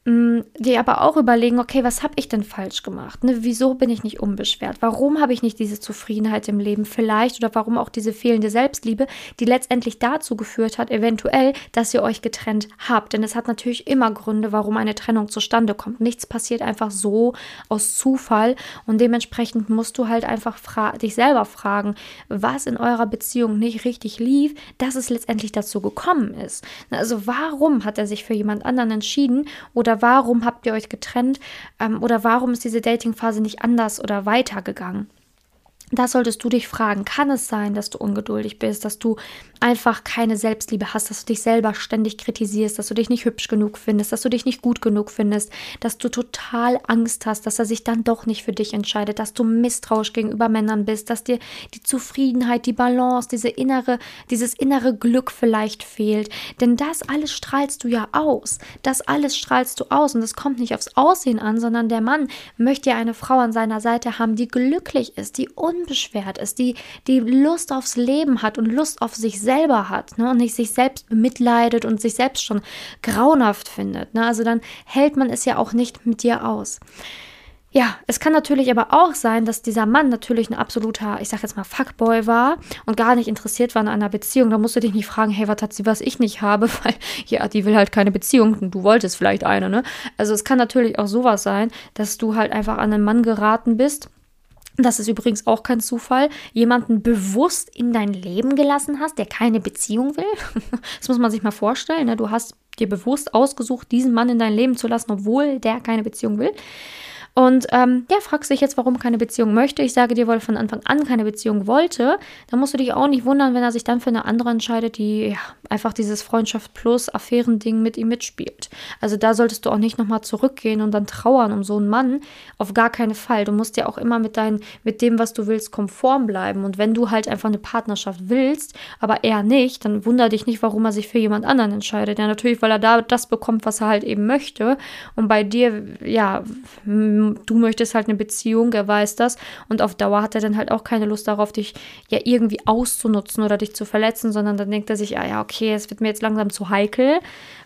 mh, 0.09 0.43
dir 0.57 0.79
aber 0.79 1.01
auch 1.01 1.17
überlegen, 1.17 1.59
okay, 1.59 1.83
was 1.83 2.03
habe 2.03 2.13
ich 2.17 2.27
denn 2.27 2.43
falsch 2.43 2.83
gemacht? 2.83 3.23
Ne? 3.23 3.37
Wieso 3.43 3.75
bin 3.75 3.89
ich 3.89 4.03
nicht 4.03 4.19
unbeschwert? 4.19 4.77
Warum 4.81 5.21
habe 5.21 5.33
ich 5.33 5.41
nicht 5.41 5.59
diese 5.59 5.79
Zufriedenheit 5.79 6.47
im 6.47 6.59
Leben 6.59 6.85
vielleicht 6.85 7.37
oder 7.41 7.53
warum 7.53 7.77
auch 7.77 7.89
diese 7.89 8.13
fehlende 8.13 8.49
Selbstliebe, 8.49 9.07
die 9.39 9.45
letztendlich 9.45 9.99
dazu 9.99 10.35
geführt 10.35 10.77
hat, 10.77 10.91
eventuell, 10.91 11.53
dass 11.71 11.93
ihr 11.93 12.01
euch 12.01 12.21
getrennt 12.21 12.67
habt? 12.87 13.13
Denn 13.13 13.23
es 13.23 13.35
hat 13.35 13.47
natürlich 13.47 13.87
immer 13.87 14.11
Gründe, 14.11 14.51
warum 14.51 14.77
eine 14.77 14.95
Trennung 14.95 15.29
zustande 15.29 15.73
kommt. 15.73 16.01
Nichts 16.01 16.25
passiert 16.25 16.61
einfach 16.61 16.91
so 16.91 17.33
aus 17.69 17.95
Zufall 17.95 18.55
und 18.85 18.99
dementsprechend 18.99 19.69
musst 19.69 19.97
du 19.97 20.07
halt 20.07 20.25
einfach 20.25 20.57
dich 21.01 21.15
selber 21.15 21.45
fragen, 21.45 21.95
was 22.27 22.65
in 22.65 22.77
eurer 22.77 23.05
Beziehung 23.05 23.59
nicht 23.59 23.85
richtig 23.85 24.19
lief, 24.19 24.55
dass 24.77 24.95
es 24.95 25.09
letztendlich 25.09 25.51
dazu 25.51 25.81
gekommen 25.81 26.33
ist. 26.33 26.65
Also 26.89 27.27
warum 27.27 27.85
hat 27.85 27.97
er 27.97 28.07
sich 28.07 28.23
für 28.23 28.33
jemand 28.33 28.65
anderen 28.65 28.91
entschieden 28.91 29.47
oder 29.73 29.98
warum 30.01 30.45
habt 30.45 30.65
ihr 30.65 30.73
euch 30.73 30.89
getrennt 30.89 31.39
ähm, 31.79 32.01
oder 32.01 32.23
warum 32.23 32.51
ist 32.51 32.63
diese 32.63 32.81
Datingphase 32.81 33.41
nicht 33.41 33.61
anders 33.61 34.01
oder 34.01 34.25
weitergegangen? 34.25 35.09
Das 35.91 36.11
solltest 36.11 36.43
du 36.43 36.49
dich 36.49 36.67
fragen. 36.67 37.03
Kann 37.03 37.31
es 37.31 37.47
sein, 37.47 37.73
dass 37.73 37.89
du 37.89 37.97
ungeduldig 37.97 38.59
bist, 38.59 38.85
dass 38.85 38.99
du 38.99 39.15
einfach 39.59 40.03
keine 40.03 40.37
Selbstliebe 40.37 40.93
hast, 40.93 41.09
dass 41.09 41.25
du 41.25 41.33
dich 41.33 41.41
selber 41.41 41.73
ständig 41.73 42.17
kritisierst, 42.17 42.79
dass 42.79 42.87
du 42.87 42.93
dich 42.93 43.09
nicht 43.09 43.25
hübsch 43.25 43.47
genug 43.47 43.77
findest, 43.77 44.11
dass 44.11 44.21
du 44.21 44.29
dich 44.29 44.45
nicht 44.45 44.61
gut 44.61 44.81
genug 44.81 45.11
findest, 45.11 45.51
dass 45.79 45.97
du 45.97 46.09
total 46.09 46.79
Angst 46.87 47.25
hast, 47.25 47.45
dass 47.45 47.59
er 47.59 47.65
sich 47.65 47.83
dann 47.83 48.03
doch 48.03 48.25
nicht 48.25 48.43
für 48.43 48.51
dich 48.51 48.73
entscheidet, 48.73 49.19
dass 49.19 49.33
du 49.33 49.43
misstrauisch 49.43 50.13
gegenüber 50.13 50.47
Männern 50.47 50.85
bist, 50.85 51.09
dass 51.09 51.23
dir 51.23 51.39
die 51.73 51.83
Zufriedenheit, 51.83 52.65
die 52.67 52.73
Balance, 52.73 53.27
diese 53.29 53.49
innere, 53.49 53.99
dieses 54.29 54.53
innere 54.53 54.95
Glück 54.95 55.31
vielleicht 55.31 55.83
fehlt. 55.83 56.29
Denn 56.61 56.77
das 56.77 57.01
alles 57.01 57.33
strahlst 57.33 57.83
du 57.83 57.87
ja 57.87 58.07
aus. 58.11 58.59
Das 58.83 59.01
alles 59.01 59.35
strahlst 59.35 59.79
du 59.79 59.85
aus 59.89 60.15
und 60.15 60.21
es 60.21 60.35
kommt 60.35 60.59
nicht 60.59 60.75
aufs 60.75 60.95
Aussehen 60.95 61.39
an, 61.39 61.59
sondern 61.59 61.89
der 61.89 62.01
Mann 62.01 62.27
möchte 62.57 62.91
ja 62.91 62.97
eine 62.97 63.13
Frau 63.13 63.39
an 63.39 63.51
seiner 63.51 63.81
Seite 63.81 64.19
haben, 64.19 64.35
die 64.35 64.47
glücklich 64.47 65.17
ist, 65.17 65.37
die 65.37 65.49
unbeschwert 65.79 66.37
ist, 66.37 66.59
die 66.59 66.75
die 67.07 67.19
Lust 67.19 67.71
aufs 67.71 67.95
Leben 67.95 68.41
hat 68.41 68.57
und 68.57 68.65
Lust 68.65 69.01
auf 69.01 69.15
sich 69.15 69.41
selber 69.41 69.89
hat 69.89 70.17
ne, 70.17 70.31
und 70.31 70.37
nicht 70.37 70.55
sich 70.55 70.71
selbst 70.71 71.09
bemitleidet 71.09 71.85
und 71.85 72.01
sich 72.01 72.15
selbst 72.15 72.43
schon 72.43 72.61
grauenhaft 73.01 73.67
findet. 73.67 74.13
Ne? 74.13 74.25
Also 74.25 74.43
dann 74.43 74.61
hält 74.85 75.17
man 75.17 75.29
es 75.29 75.45
ja 75.45 75.57
auch 75.57 75.73
nicht 75.73 76.05
mit 76.05 76.23
dir 76.23 76.45
aus. 76.45 76.79
Ja, 77.71 77.97
es 78.07 78.19
kann 78.19 78.33
natürlich 78.33 78.71
aber 78.71 78.87
auch 78.89 79.13
sein, 79.13 79.45
dass 79.45 79.61
dieser 79.61 79.85
Mann 79.85 80.09
natürlich 80.09 80.49
ein 80.49 80.55
absoluter, 80.55 81.19
ich 81.21 81.29
sag 81.29 81.43
jetzt 81.43 81.55
mal, 81.55 81.63
Fuckboy 81.63 82.25
war 82.25 82.57
und 82.87 82.97
gar 82.97 83.13
nicht 83.13 83.27
interessiert 83.27 83.75
war 83.75 83.81
an 83.81 83.87
einer 83.87 84.09
Beziehung. 84.09 84.49
Da 84.49 84.57
musst 84.57 84.75
du 84.75 84.79
dich 84.79 84.95
nicht 84.95 85.05
fragen, 85.05 85.31
hey, 85.31 85.47
was 85.47 85.61
hat 85.61 85.73
sie, 85.73 85.85
was 85.85 86.01
ich 86.01 86.17
nicht 86.17 86.41
habe, 86.41 86.67
weil 86.83 86.95
ja, 87.27 87.47
die 87.47 87.65
will 87.65 87.75
halt 87.75 87.91
keine 87.91 88.11
Beziehung 88.11 88.71
du 88.71 88.81
wolltest 88.81 89.17
vielleicht 89.17 89.43
eine, 89.43 89.69
ne? 89.69 89.83
Also 90.17 90.33
es 90.33 90.43
kann 90.43 90.57
natürlich 90.57 90.97
auch 90.97 91.05
sowas 91.05 91.43
sein, 91.43 91.69
dass 91.93 92.17
du 92.17 92.35
halt 92.35 92.51
einfach 92.51 92.79
an 92.79 92.91
einen 92.91 93.03
Mann 93.03 93.21
geraten 93.21 93.77
bist, 93.77 94.09
das 94.77 94.99
ist 94.99 95.07
übrigens 95.07 95.47
auch 95.47 95.63
kein 95.63 95.79
Zufall, 95.79 96.29
jemanden 96.53 97.01
bewusst 97.01 97.75
in 97.75 97.91
dein 97.91 98.13
Leben 98.13 98.55
gelassen 98.55 98.99
hast, 98.99 99.17
der 99.17 99.25
keine 99.25 99.59
Beziehung 99.59 100.15
will. 100.17 100.23
Das 100.99 101.07
muss 101.07 101.19
man 101.19 101.31
sich 101.31 101.43
mal 101.43 101.51
vorstellen. 101.51 102.07
Ne? 102.07 102.15
Du 102.15 102.29
hast 102.29 102.55
dir 102.77 102.87
bewusst 102.87 103.33
ausgesucht, 103.33 103.91
diesen 103.91 104.13
Mann 104.13 104.29
in 104.29 104.39
dein 104.39 104.53
Leben 104.53 104.77
zu 104.77 104.87
lassen, 104.87 105.11
obwohl 105.11 105.59
der 105.59 105.79
keine 105.81 106.03
Beziehung 106.03 106.39
will. 106.39 106.51
Und 107.39 107.67
ähm, 107.71 108.05
ja, 108.11 108.17
fragst 108.19 108.51
dich 108.51 108.59
jetzt, 108.59 108.75
warum 108.75 108.99
keine 108.99 109.17
Beziehung 109.17 109.53
möchte. 109.53 109.81
Ich 109.81 109.93
sage 109.93 110.13
dir, 110.13 110.27
weil 110.27 110.39
er 110.39 110.41
von 110.41 110.57
Anfang 110.57 110.81
an 110.83 111.05
keine 111.05 111.23
Beziehung 111.23 111.67
wollte. 111.67 112.19
Dann 112.49 112.59
musst 112.59 112.73
du 112.73 112.77
dich 112.77 112.91
auch 112.91 113.07
nicht 113.07 113.23
wundern, 113.23 113.53
wenn 113.53 113.63
er 113.63 113.71
sich 113.71 113.85
dann 113.85 114.01
für 114.01 114.09
eine 114.09 114.25
andere 114.25 114.49
entscheidet, 114.49 114.97
die 114.97 115.27
ja, 115.27 115.37
einfach 115.69 115.93
dieses 115.93 116.21
Freundschaft 116.21 116.73
plus 116.73 117.07
Affären-Ding 117.07 117.81
mit 117.81 117.95
ihm 117.95 118.09
mitspielt. 118.09 118.69
Also 118.99 119.15
da 119.15 119.33
solltest 119.33 119.65
du 119.65 119.69
auch 119.69 119.77
nicht 119.77 119.97
nochmal 119.97 120.19
zurückgehen 120.19 120.81
und 120.81 120.91
dann 120.91 121.07
trauern 121.07 121.53
um 121.53 121.63
so 121.63 121.77
einen 121.77 121.87
Mann. 121.87 122.19
Auf 122.57 122.73
gar 122.73 122.89
keinen 122.89 123.15
Fall. 123.15 123.45
Du 123.45 123.53
musst 123.53 123.77
ja 123.77 123.87
auch 123.87 123.97
immer 123.97 124.19
mit, 124.19 124.35
dein, 124.35 124.59
mit 124.83 125.01
dem, 125.01 125.17
was 125.17 125.31
du 125.31 125.47
willst, 125.47 125.71
konform 125.71 126.27
bleiben. 126.27 126.65
Und 126.65 126.77
wenn 126.77 126.93
du 126.93 127.09
halt 127.09 127.29
einfach 127.29 127.47
eine 127.47 127.57
Partnerschaft 127.57 128.19
willst, 128.23 128.77
aber 128.99 129.23
er 129.23 129.43
nicht, 129.43 129.85
dann 129.85 130.05
wundere 130.05 130.27
dich 130.27 130.45
nicht, 130.45 130.61
warum 130.61 130.83
er 130.83 130.91
sich 130.91 131.07
für 131.07 131.19
jemand 131.19 131.45
anderen 131.45 131.71
entscheidet. 131.71 132.19
Ja, 132.19 132.27
natürlich, 132.27 132.61
weil 132.61 132.71
er 132.71 132.79
da 132.79 133.01
das 133.01 133.27
bekommt, 133.27 133.65
was 133.65 133.79
er 133.79 133.87
halt 133.87 134.03
eben 134.03 134.27
möchte. 134.27 134.77
Und 135.15 135.29
bei 135.29 135.45
dir, 135.45 135.85
ja, 136.03 136.43
du 137.45 137.57
möchtest 137.57 137.95
halt 137.95 138.07
eine 138.07 138.17
Beziehung, 138.17 138.73
er 138.73 138.87
weiß 138.87 139.15
das. 139.15 139.37
Und 139.67 139.81
auf 139.81 139.95
Dauer 139.95 140.21
hat 140.21 140.35
er 140.35 140.41
dann 140.41 140.57
halt 140.57 140.71
auch 140.71 140.83
keine 140.83 141.05
Lust 141.05 141.27
darauf, 141.27 141.51
dich 141.51 141.73
ja 142.09 142.19
irgendwie 142.23 142.59
auszunutzen 142.65 143.43
oder 143.43 143.57
dich 143.57 143.75
zu 143.75 143.85
verletzen, 143.85 144.31
sondern 144.31 144.57
dann 144.57 144.71
denkt 144.71 144.89
er 144.89 144.97
sich, 144.97 145.17
ah 145.17 145.27
ja, 145.27 145.41
okay, 145.41 145.73
es 145.73 145.89
wird 145.89 146.01
mir 146.01 146.07
jetzt 146.07 146.21
langsam 146.21 146.49
zu 146.49 146.69
heikel, 146.69 147.19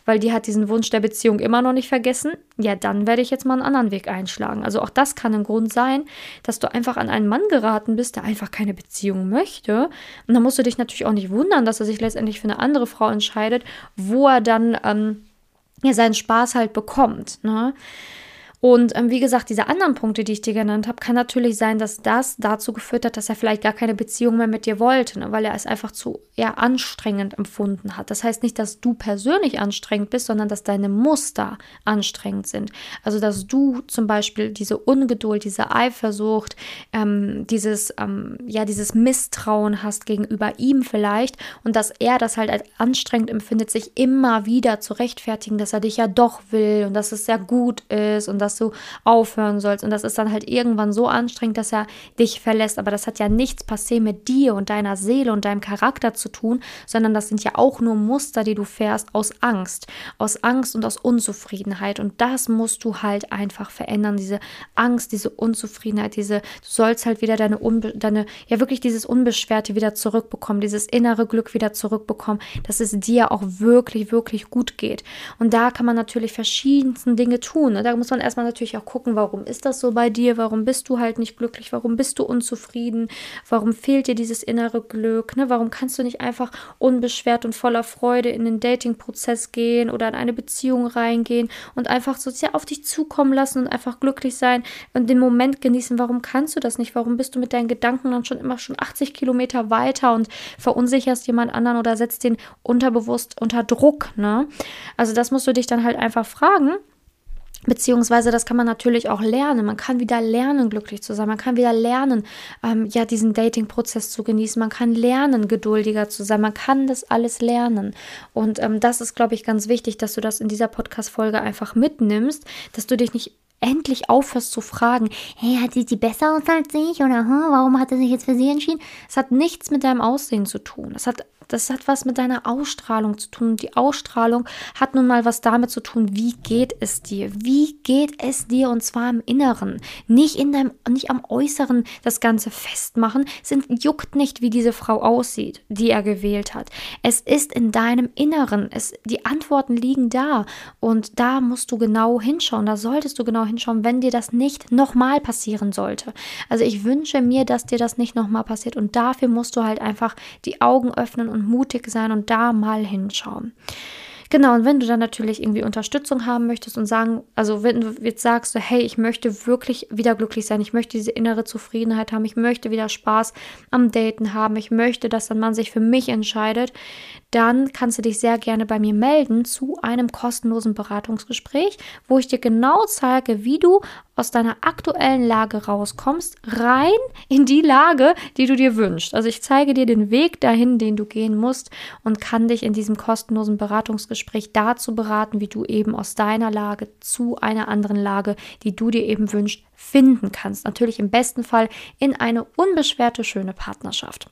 weil 0.06 0.20
die 0.20 0.34
hat 0.34 0.48
diesen 0.48 0.70
Wunsch 0.70 0.90
der 0.90 1.00
Beziehung 1.00 1.40
immer 1.40 1.62
noch 1.62 1.74
nicht 1.74 1.88
vergessen. 1.88 2.34
Ja, 2.58 2.76
dann 2.76 3.08
werde 3.08 3.22
ich 3.22 3.30
jetzt 3.30 3.46
mal 3.46 3.54
einen 3.54 3.62
anderen 3.62 3.92
Weg 3.92 4.08
einschlagen. 4.08 4.64
Also 4.64 4.82
auch 4.82 4.90
das 4.90 5.16
kann 5.16 5.34
ein 5.34 5.44
Grund 5.44 5.72
sein, 5.72 6.04
dass 6.44 6.60
du 6.60 6.72
einfach 6.72 6.98
an 6.98 7.10
einen 7.10 7.28
Mann 7.28 7.42
geraten 7.50 7.96
bist, 7.96 8.16
der 8.16 8.24
einfach 8.24 8.52
keine 8.52 8.74
Beziehung 8.74 9.30
möchte. 9.30 9.90
Und 10.28 10.34
dann 10.34 10.44
musst 10.44 10.60
du 10.60 10.64
dich 10.64 10.78
natürlich 10.78 11.06
auch 11.06 11.14
nicht 11.14 11.30
wundern, 11.30 11.66
dass 11.66 11.80
er 11.80 11.86
sich 11.86 12.02
letztendlich 12.02 12.40
für 12.40 12.46
eine 12.46 12.60
andere 12.60 12.88
Frau 12.88 13.10
entscheidet, 13.10 13.64
wo 13.96 14.28
er 14.28 14.42
dann 14.42 14.78
ähm, 14.84 15.24
ja 15.84 15.94
seinen 15.94 16.14
Spaß 16.14 16.56
halt 16.56 16.74
bekommt. 16.74 17.40
Ne? 17.44 17.74
Und 18.64 18.96
ähm, 18.96 19.10
wie 19.10 19.20
gesagt, 19.20 19.50
diese 19.50 19.68
anderen 19.68 19.94
Punkte, 19.94 20.24
die 20.24 20.32
ich 20.32 20.42
dir 20.42 20.54
genannt 20.54 20.88
habe, 20.88 20.96
kann 21.02 21.16
natürlich 21.16 21.58
sein, 21.58 21.80
dass 21.80 21.98
das 21.98 22.38
dazu 22.38 22.72
geführt 22.72 23.04
hat, 23.04 23.18
dass 23.18 23.28
er 23.28 23.36
vielleicht 23.36 23.62
gar 23.62 23.74
keine 23.74 23.94
Beziehung 23.94 24.38
mehr 24.38 24.48
mit 24.48 24.66
dir 24.66 24.80
wollte, 24.80 25.20
ne? 25.20 25.34
weil 25.34 25.44
er 25.44 25.54
es 25.54 25.66
einfach 25.66 25.92
zu 25.92 26.22
eher 26.38 26.58
anstrengend 26.58 27.38
empfunden 27.38 27.98
hat. 27.98 28.10
Das 28.10 28.24
heißt 28.24 28.42
nicht, 28.42 28.58
dass 28.58 28.80
du 28.80 28.94
persönlich 28.94 29.60
anstrengend 29.60 30.12
bist, 30.12 30.28
sondern 30.28 30.48
dass 30.48 30.64
deine 30.64 30.88
Muster 30.88 31.58
anstrengend 31.84 32.48
sind. 32.48 32.72
Also 33.04 33.20
dass 33.20 33.48
du 33.48 33.82
zum 33.88 34.08
Beispiel 34.08 34.52
diese 34.52 34.78
Ungeduld, 34.78 35.44
diese 35.44 35.72
Eifersucht, 35.72 36.56
ähm, 36.94 37.46
dieses 37.48 37.94
ähm, 38.00 38.38
ja 38.48 38.64
dieses 38.64 38.96
Misstrauen 38.96 39.84
hast 39.84 40.06
gegenüber 40.06 40.54
ihm 40.58 40.84
vielleicht 40.84 41.36
und 41.66 41.76
dass 41.76 41.92
er 42.00 42.18
das 42.18 42.38
halt 42.38 42.50
als 42.50 42.64
anstrengend 42.78 43.30
empfindet, 43.30 43.70
sich 43.70 43.92
immer 43.96 44.46
wieder 44.46 44.80
zu 44.80 44.94
rechtfertigen, 44.94 45.58
dass 45.58 45.74
er 45.74 45.82
dich 45.82 45.98
ja 45.98 46.08
doch 46.08 46.40
will 46.52 46.86
und 46.88 46.94
dass 46.94 47.12
es 47.12 47.26
sehr 47.26 47.40
gut 47.40 47.82
ist 47.90 48.30
und 48.30 48.40
dass 48.40 48.53
dass 48.54 48.58
du 48.58 48.72
aufhören 49.04 49.60
sollst. 49.60 49.84
Und 49.84 49.90
das 49.90 50.04
ist 50.04 50.18
dann 50.18 50.32
halt 50.32 50.50
irgendwann 50.50 50.94
so 50.94 51.08
anstrengend, 51.08 51.58
dass 51.58 51.74
er 51.74 51.88
dich 52.20 52.40
verlässt. 52.40 52.80
Aber 52.80 52.92
das 52.92 53.08
hat 53.08 53.20
ja 53.20 53.30
nichts 53.30 53.68
passé 53.68 54.00
mit 54.00 54.28
dir 54.28 54.56
und 54.56 54.70
deiner 54.70 54.96
Seele 54.96 55.34
und 55.34 55.46
deinem 55.46 55.62
Charakter 55.62 56.14
zu 56.14 56.30
tun, 56.30 56.62
sondern 56.86 57.14
das 57.14 57.28
sind 57.28 57.44
ja 57.44 57.52
auch 57.56 57.80
nur 57.80 57.96
Muster, 57.96 58.44
die 58.44 58.56
du 58.56 58.64
fährst 58.64 59.14
aus 59.14 59.32
Angst. 59.42 59.88
Aus 60.18 60.44
Angst 60.44 60.76
und 60.76 60.86
aus 60.86 60.98
Unzufriedenheit. 60.98 62.00
Und 62.00 62.22
das 62.22 62.50
musst 62.50 62.84
du 62.84 62.98
halt 62.98 63.32
einfach 63.32 63.72
verändern. 63.72 64.18
Diese 64.18 64.40
Angst, 64.76 65.12
diese 65.12 65.30
Unzufriedenheit, 65.30 66.16
diese, 66.16 66.40
du 66.40 66.68
sollst 66.68 67.06
halt 67.06 67.22
wieder 67.22 67.36
deine, 67.36 67.58
Unbe 67.58 67.94
deine 67.96 68.26
ja 68.48 68.60
wirklich 68.60 68.80
dieses 68.80 69.06
Unbeschwerte 69.06 69.76
wieder 69.76 69.96
zurückbekommen, 69.96 70.62
dieses 70.62 70.86
innere 70.86 71.26
Glück 71.26 71.54
wieder 71.54 71.74
zurückbekommen, 71.74 72.42
dass 72.68 72.80
es 72.80 72.92
dir 72.92 73.32
auch 73.32 73.42
wirklich, 73.44 74.12
wirklich 74.12 74.50
gut 74.50 74.78
geht. 74.78 75.04
Und 75.40 75.54
da 75.54 75.72
kann 75.72 75.86
man 75.86 75.96
natürlich 75.96 76.34
verschiedenste 76.34 77.16
Dinge 77.16 77.40
tun. 77.40 77.74
Da 77.74 77.96
muss 77.96 78.10
man 78.10 78.20
erstmal 78.20 78.43
man 78.44 78.50
natürlich 78.50 78.78
auch 78.78 78.86
gucken, 78.86 79.16
warum 79.16 79.46
ist 79.46 79.66
das 79.66 79.80
so 79.80 79.92
bei 79.92 80.10
dir? 80.10 80.38
Warum 80.38 80.66
bist 80.66 80.90
du 80.90 81.00
halt 81.00 81.18
nicht 81.18 81.38
glücklich? 81.38 81.72
Warum 81.72 81.96
bist 81.96 82.20
du 82.20 82.24
unzufrieden? 82.24 83.08
Warum 83.48 83.74
fehlt 83.74 84.08
dir 84.08 84.16
dieses 84.16 84.44
innere 84.44 84.82
Glück? 84.82 85.36
Ne? 85.36 85.50
Warum 85.50 85.70
kannst 85.70 85.98
du 85.98 86.04
nicht 86.04 86.22
einfach 86.22 86.52
unbeschwert 86.80 87.46
und 87.46 87.56
voller 87.56 87.84
Freude 87.84 88.30
in 88.30 88.46
den 88.46 88.60
Dating-Prozess 88.60 89.52
gehen 89.52 89.90
oder 89.90 90.08
in 90.08 90.16
eine 90.16 90.34
Beziehung 90.34 90.88
reingehen 90.88 91.50
und 91.76 91.90
einfach 91.90 92.18
so 92.18 92.30
sehr 92.30 92.56
auf 92.56 92.66
dich 92.66 92.84
zukommen 92.86 93.34
lassen 93.34 93.60
und 93.60 93.68
einfach 93.68 94.00
glücklich 94.00 94.36
sein 94.36 94.64
und 94.94 95.10
den 95.10 95.20
Moment 95.20 95.62
genießen? 95.62 95.98
Warum 95.98 96.22
kannst 96.22 96.56
du 96.56 96.60
das 96.60 96.78
nicht? 96.78 96.96
Warum 96.96 97.18
bist 97.18 97.36
du 97.36 97.40
mit 97.40 97.54
deinen 97.54 97.68
Gedanken 97.68 98.12
dann 98.12 98.26
schon 98.26 98.40
immer 98.40 98.58
schon 98.58 98.76
80 98.80 99.14
Kilometer 99.14 99.70
weiter 99.70 100.14
und 100.14 100.28
verunsicherst 100.60 101.26
jemand 101.28 101.54
anderen 101.54 101.78
oder 101.78 101.98
setzt 101.98 102.24
den 102.24 102.38
unterbewusst 102.62 103.42
unter 103.42 103.64
Druck? 103.64 104.10
Ne? 104.16 104.48
Also 104.98 105.14
das 105.14 105.32
musst 105.32 105.48
du 105.48 105.54
dich 105.54 105.68
dann 105.68 105.84
halt 105.84 105.98
einfach 105.98 106.26
fragen 106.26 106.72
Beziehungsweise 107.66 108.32
das 108.32 108.46
kann 108.46 108.58
man 108.58 108.66
natürlich 108.66 109.10
auch 109.10 109.22
lernen. 109.22 109.66
Man 109.66 109.78
kann 109.78 110.00
wieder 110.00 110.22
lernen, 110.22 110.70
glücklich 110.70 111.02
zu 111.02 111.14
sein. 111.14 111.28
Man 111.28 111.38
kann 111.38 111.56
wieder 111.56 111.74
lernen, 111.74 112.24
ähm, 112.64 112.86
ja, 112.88 113.06
diesen 113.06 113.34
Dating-Prozess 113.34 114.10
zu 114.10 114.24
genießen. 114.24 114.60
Man 114.60 114.70
kann 114.70 114.94
lernen, 114.94 115.48
geduldiger 115.48 116.10
zu 116.10 116.24
sein. 116.24 116.42
Man 116.42 116.54
kann 116.54 116.88
das 116.88 117.04
alles 117.10 117.42
lernen. 117.42 117.96
Und 118.34 118.60
ähm, 118.62 118.80
das 118.80 119.02
ist, 119.02 119.16
glaube 119.16 119.36
ich, 119.36 119.44
ganz 119.44 119.68
wichtig, 119.68 119.98
dass 119.98 120.14
du 120.14 120.22
das 120.22 120.42
in 120.42 120.48
dieser 120.48 120.68
Podcast-Folge 120.68 121.42
einfach 121.42 121.76
mitnimmst, 121.76 122.46
dass 122.74 122.88
du 122.88 122.98
dich 122.98 123.14
nicht 123.14 123.34
endlich 123.64 124.10
aufhörst 124.10 124.52
zu 124.52 124.62
fragen, 124.62 125.10
hey, 125.38 125.58
hat 125.62 125.74
sie 125.74 125.86
die 125.86 125.96
besser 125.96 126.36
aus 126.36 126.44
als 126.48 126.74
ich 126.74 127.02
oder 127.02 127.20
hm, 127.20 127.46
warum 127.50 127.80
hat 127.80 127.92
er 127.92 127.98
sich 127.98 128.10
jetzt 128.10 128.26
für 128.26 128.36
sie 128.36 128.50
entschieden? 128.50 128.82
Es 129.10 129.18
hat 129.18 129.32
nichts 129.32 129.72
mit 129.72 129.84
deinem 129.84 130.02
Aussehen 130.02 130.46
zu 130.46 130.60
tun. 130.60 130.94
Es 130.96 131.08
hat 131.08 131.26
das 131.48 131.70
hat 131.70 131.88
was 131.88 132.06
mit 132.06 132.18
deiner 132.18 132.48
Ausstrahlung 132.48 133.18
zu 133.18 133.30
tun. 133.30 133.58
Die 133.58 133.76
Ausstrahlung 133.76 134.48
hat 134.76 134.96
nun 134.96 135.08
mal 135.08 135.26
was 135.26 135.42
damit 135.42 135.70
zu 135.70 135.82
tun, 135.82 136.16
wie 136.16 136.34
geht 136.34 136.76
es 136.80 137.02
dir? 137.02 137.32
Wie 137.36 137.78
geht 137.84 138.24
es 138.24 138.48
dir 138.48 138.70
und 138.70 138.82
zwar 138.82 139.10
im 139.10 139.22
Inneren, 139.26 139.80
nicht 140.08 140.36
in 140.36 140.52
deinem 140.52 140.72
nicht 140.90 141.10
am 141.10 141.24
Äußeren 141.28 141.84
das 142.04 142.20
ganze 142.20 142.50
festmachen. 142.50 143.26
Sind 143.42 143.84
juckt 143.84 144.16
nicht, 144.16 144.42
wie 144.42 144.50
diese 144.50 144.74
Frau 144.74 145.02
aussieht, 145.02 145.62
die 145.70 145.92
er 145.92 146.04
gewählt 146.04 146.56
hat. 146.56 146.70
Es 147.02 147.22
ist 147.22 147.54
in 147.54 147.72
deinem 147.72 148.10
Inneren. 148.16 148.70
Es 148.72 148.94
die 149.06 149.26
Antworten 149.26 149.76
liegen 149.76 150.10
da 150.10 150.46
und 150.80 151.20
da 151.20 151.42
musst 151.42 151.72
du 151.72 151.78
genau 151.78 152.20
hinschauen. 152.20 152.66
Da 152.66 152.78
solltest 152.78 153.20
du 153.20 153.24
genau 153.24 153.46
hinschauen, 153.46 153.53
wenn 153.84 154.02
dir 154.02 154.12
das 154.12 154.32
nicht 154.32 154.72
nochmal 154.72 155.20
passieren 155.20 155.72
sollte. 155.72 156.14
Also 156.50 156.64
ich 156.64 156.84
wünsche 156.84 157.22
mir, 157.22 157.46
dass 157.46 157.66
dir 157.66 157.78
das 157.78 157.98
nicht 157.98 158.16
nochmal 158.16 158.44
passiert 158.44 158.76
und 158.76 158.96
dafür 158.96 159.28
musst 159.28 159.56
du 159.56 159.64
halt 159.64 159.82
einfach 159.82 160.16
die 160.46 160.62
Augen 160.62 160.94
öffnen 160.94 161.30
und 161.30 161.48
mutig 161.48 161.90
sein 161.90 162.12
und 162.12 162.30
da 162.30 162.54
mal 162.54 162.86
hinschauen. 162.86 163.54
Genau, 164.34 164.56
und 164.56 164.66
wenn 164.66 164.80
du 164.80 164.88
dann 164.88 165.00
natürlich 165.00 165.44
irgendwie 165.44 165.64
Unterstützung 165.64 166.26
haben 166.26 166.48
möchtest 166.48 166.76
und 166.80 166.88
sagen, 166.88 167.22
also 167.36 167.62
wenn 167.62 167.82
du 167.82 167.96
jetzt 168.02 168.24
sagst, 168.24 168.54
so, 168.54 168.60
hey, 168.60 168.82
ich 168.82 168.98
möchte 168.98 169.46
wirklich 169.46 169.86
wieder 169.92 170.16
glücklich 170.16 170.48
sein, 170.48 170.60
ich 170.60 170.74
möchte 170.74 170.98
diese 170.98 171.12
innere 171.12 171.44
Zufriedenheit 171.44 172.12
haben, 172.12 172.26
ich 172.26 172.36
möchte 172.36 172.72
wieder 172.72 172.90
Spaß 172.90 173.34
am 173.70 173.92
Daten 173.92 174.34
haben, 174.34 174.56
ich 174.56 174.72
möchte, 174.72 175.08
dass 175.08 175.30
ein 175.30 175.38
Mann 175.38 175.54
sich 175.54 175.70
für 175.70 175.82
mich 175.82 176.10
entscheidet, 176.10 176.74
dann 177.34 177.74
kannst 177.74 177.98
du 177.98 178.02
dich 178.02 178.20
sehr 178.20 178.38
gerne 178.38 178.66
bei 178.66 178.80
mir 178.80 178.94
melden 178.94 179.44
zu 179.46 179.78
einem 179.82 180.12
kostenlosen 180.12 180.74
Beratungsgespräch, 180.74 181.78
wo 182.08 182.20
ich 182.20 182.28
dir 182.28 182.38
genau 182.38 182.86
zeige, 182.86 183.44
wie 183.44 183.60
du 183.60 183.82
aus 184.16 184.30
deiner 184.30 184.58
aktuellen 184.62 185.26
Lage 185.26 185.66
rauskommst, 185.66 186.38
rein 186.46 186.92
in 187.30 187.46
die 187.46 187.62
Lage, 187.62 188.14
die 188.38 188.46
du 188.46 188.56
dir 188.56 188.76
wünschst. 188.76 189.16
Also 189.16 189.28
ich 189.28 189.42
zeige 189.42 189.74
dir 189.74 189.88
den 189.88 190.12
Weg 190.12 190.40
dahin, 190.42 190.78
den 190.78 190.96
du 190.96 191.06
gehen 191.06 191.36
musst 191.36 191.72
und 192.04 192.22
kann 192.22 192.48
dich 192.48 192.62
in 192.62 192.74
diesem 192.74 192.96
kostenlosen 192.96 193.58
Beratungsgespräch 193.58 194.54
dazu 194.54 194.94
beraten, 194.94 195.42
wie 195.42 195.48
du 195.48 195.66
eben 195.66 195.96
aus 195.96 196.14
deiner 196.14 196.52
Lage 196.52 196.90
zu 197.00 197.38
einer 197.38 197.68
anderen 197.68 197.98
Lage, 197.98 198.36
die 198.62 198.76
du 198.76 198.92
dir 198.92 199.04
eben 199.04 199.34
wünschst, 199.34 199.64
finden 199.74 200.32
kannst. 200.32 200.66
Natürlich 200.66 201.00
im 201.00 201.10
besten 201.10 201.44
Fall 201.44 201.68
in 201.98 202.16
eine 202.16 202.44
unbeschwerte, 202.44 203.24
schöne 203.24 203.54
Partnerschaft. 203.54 204.30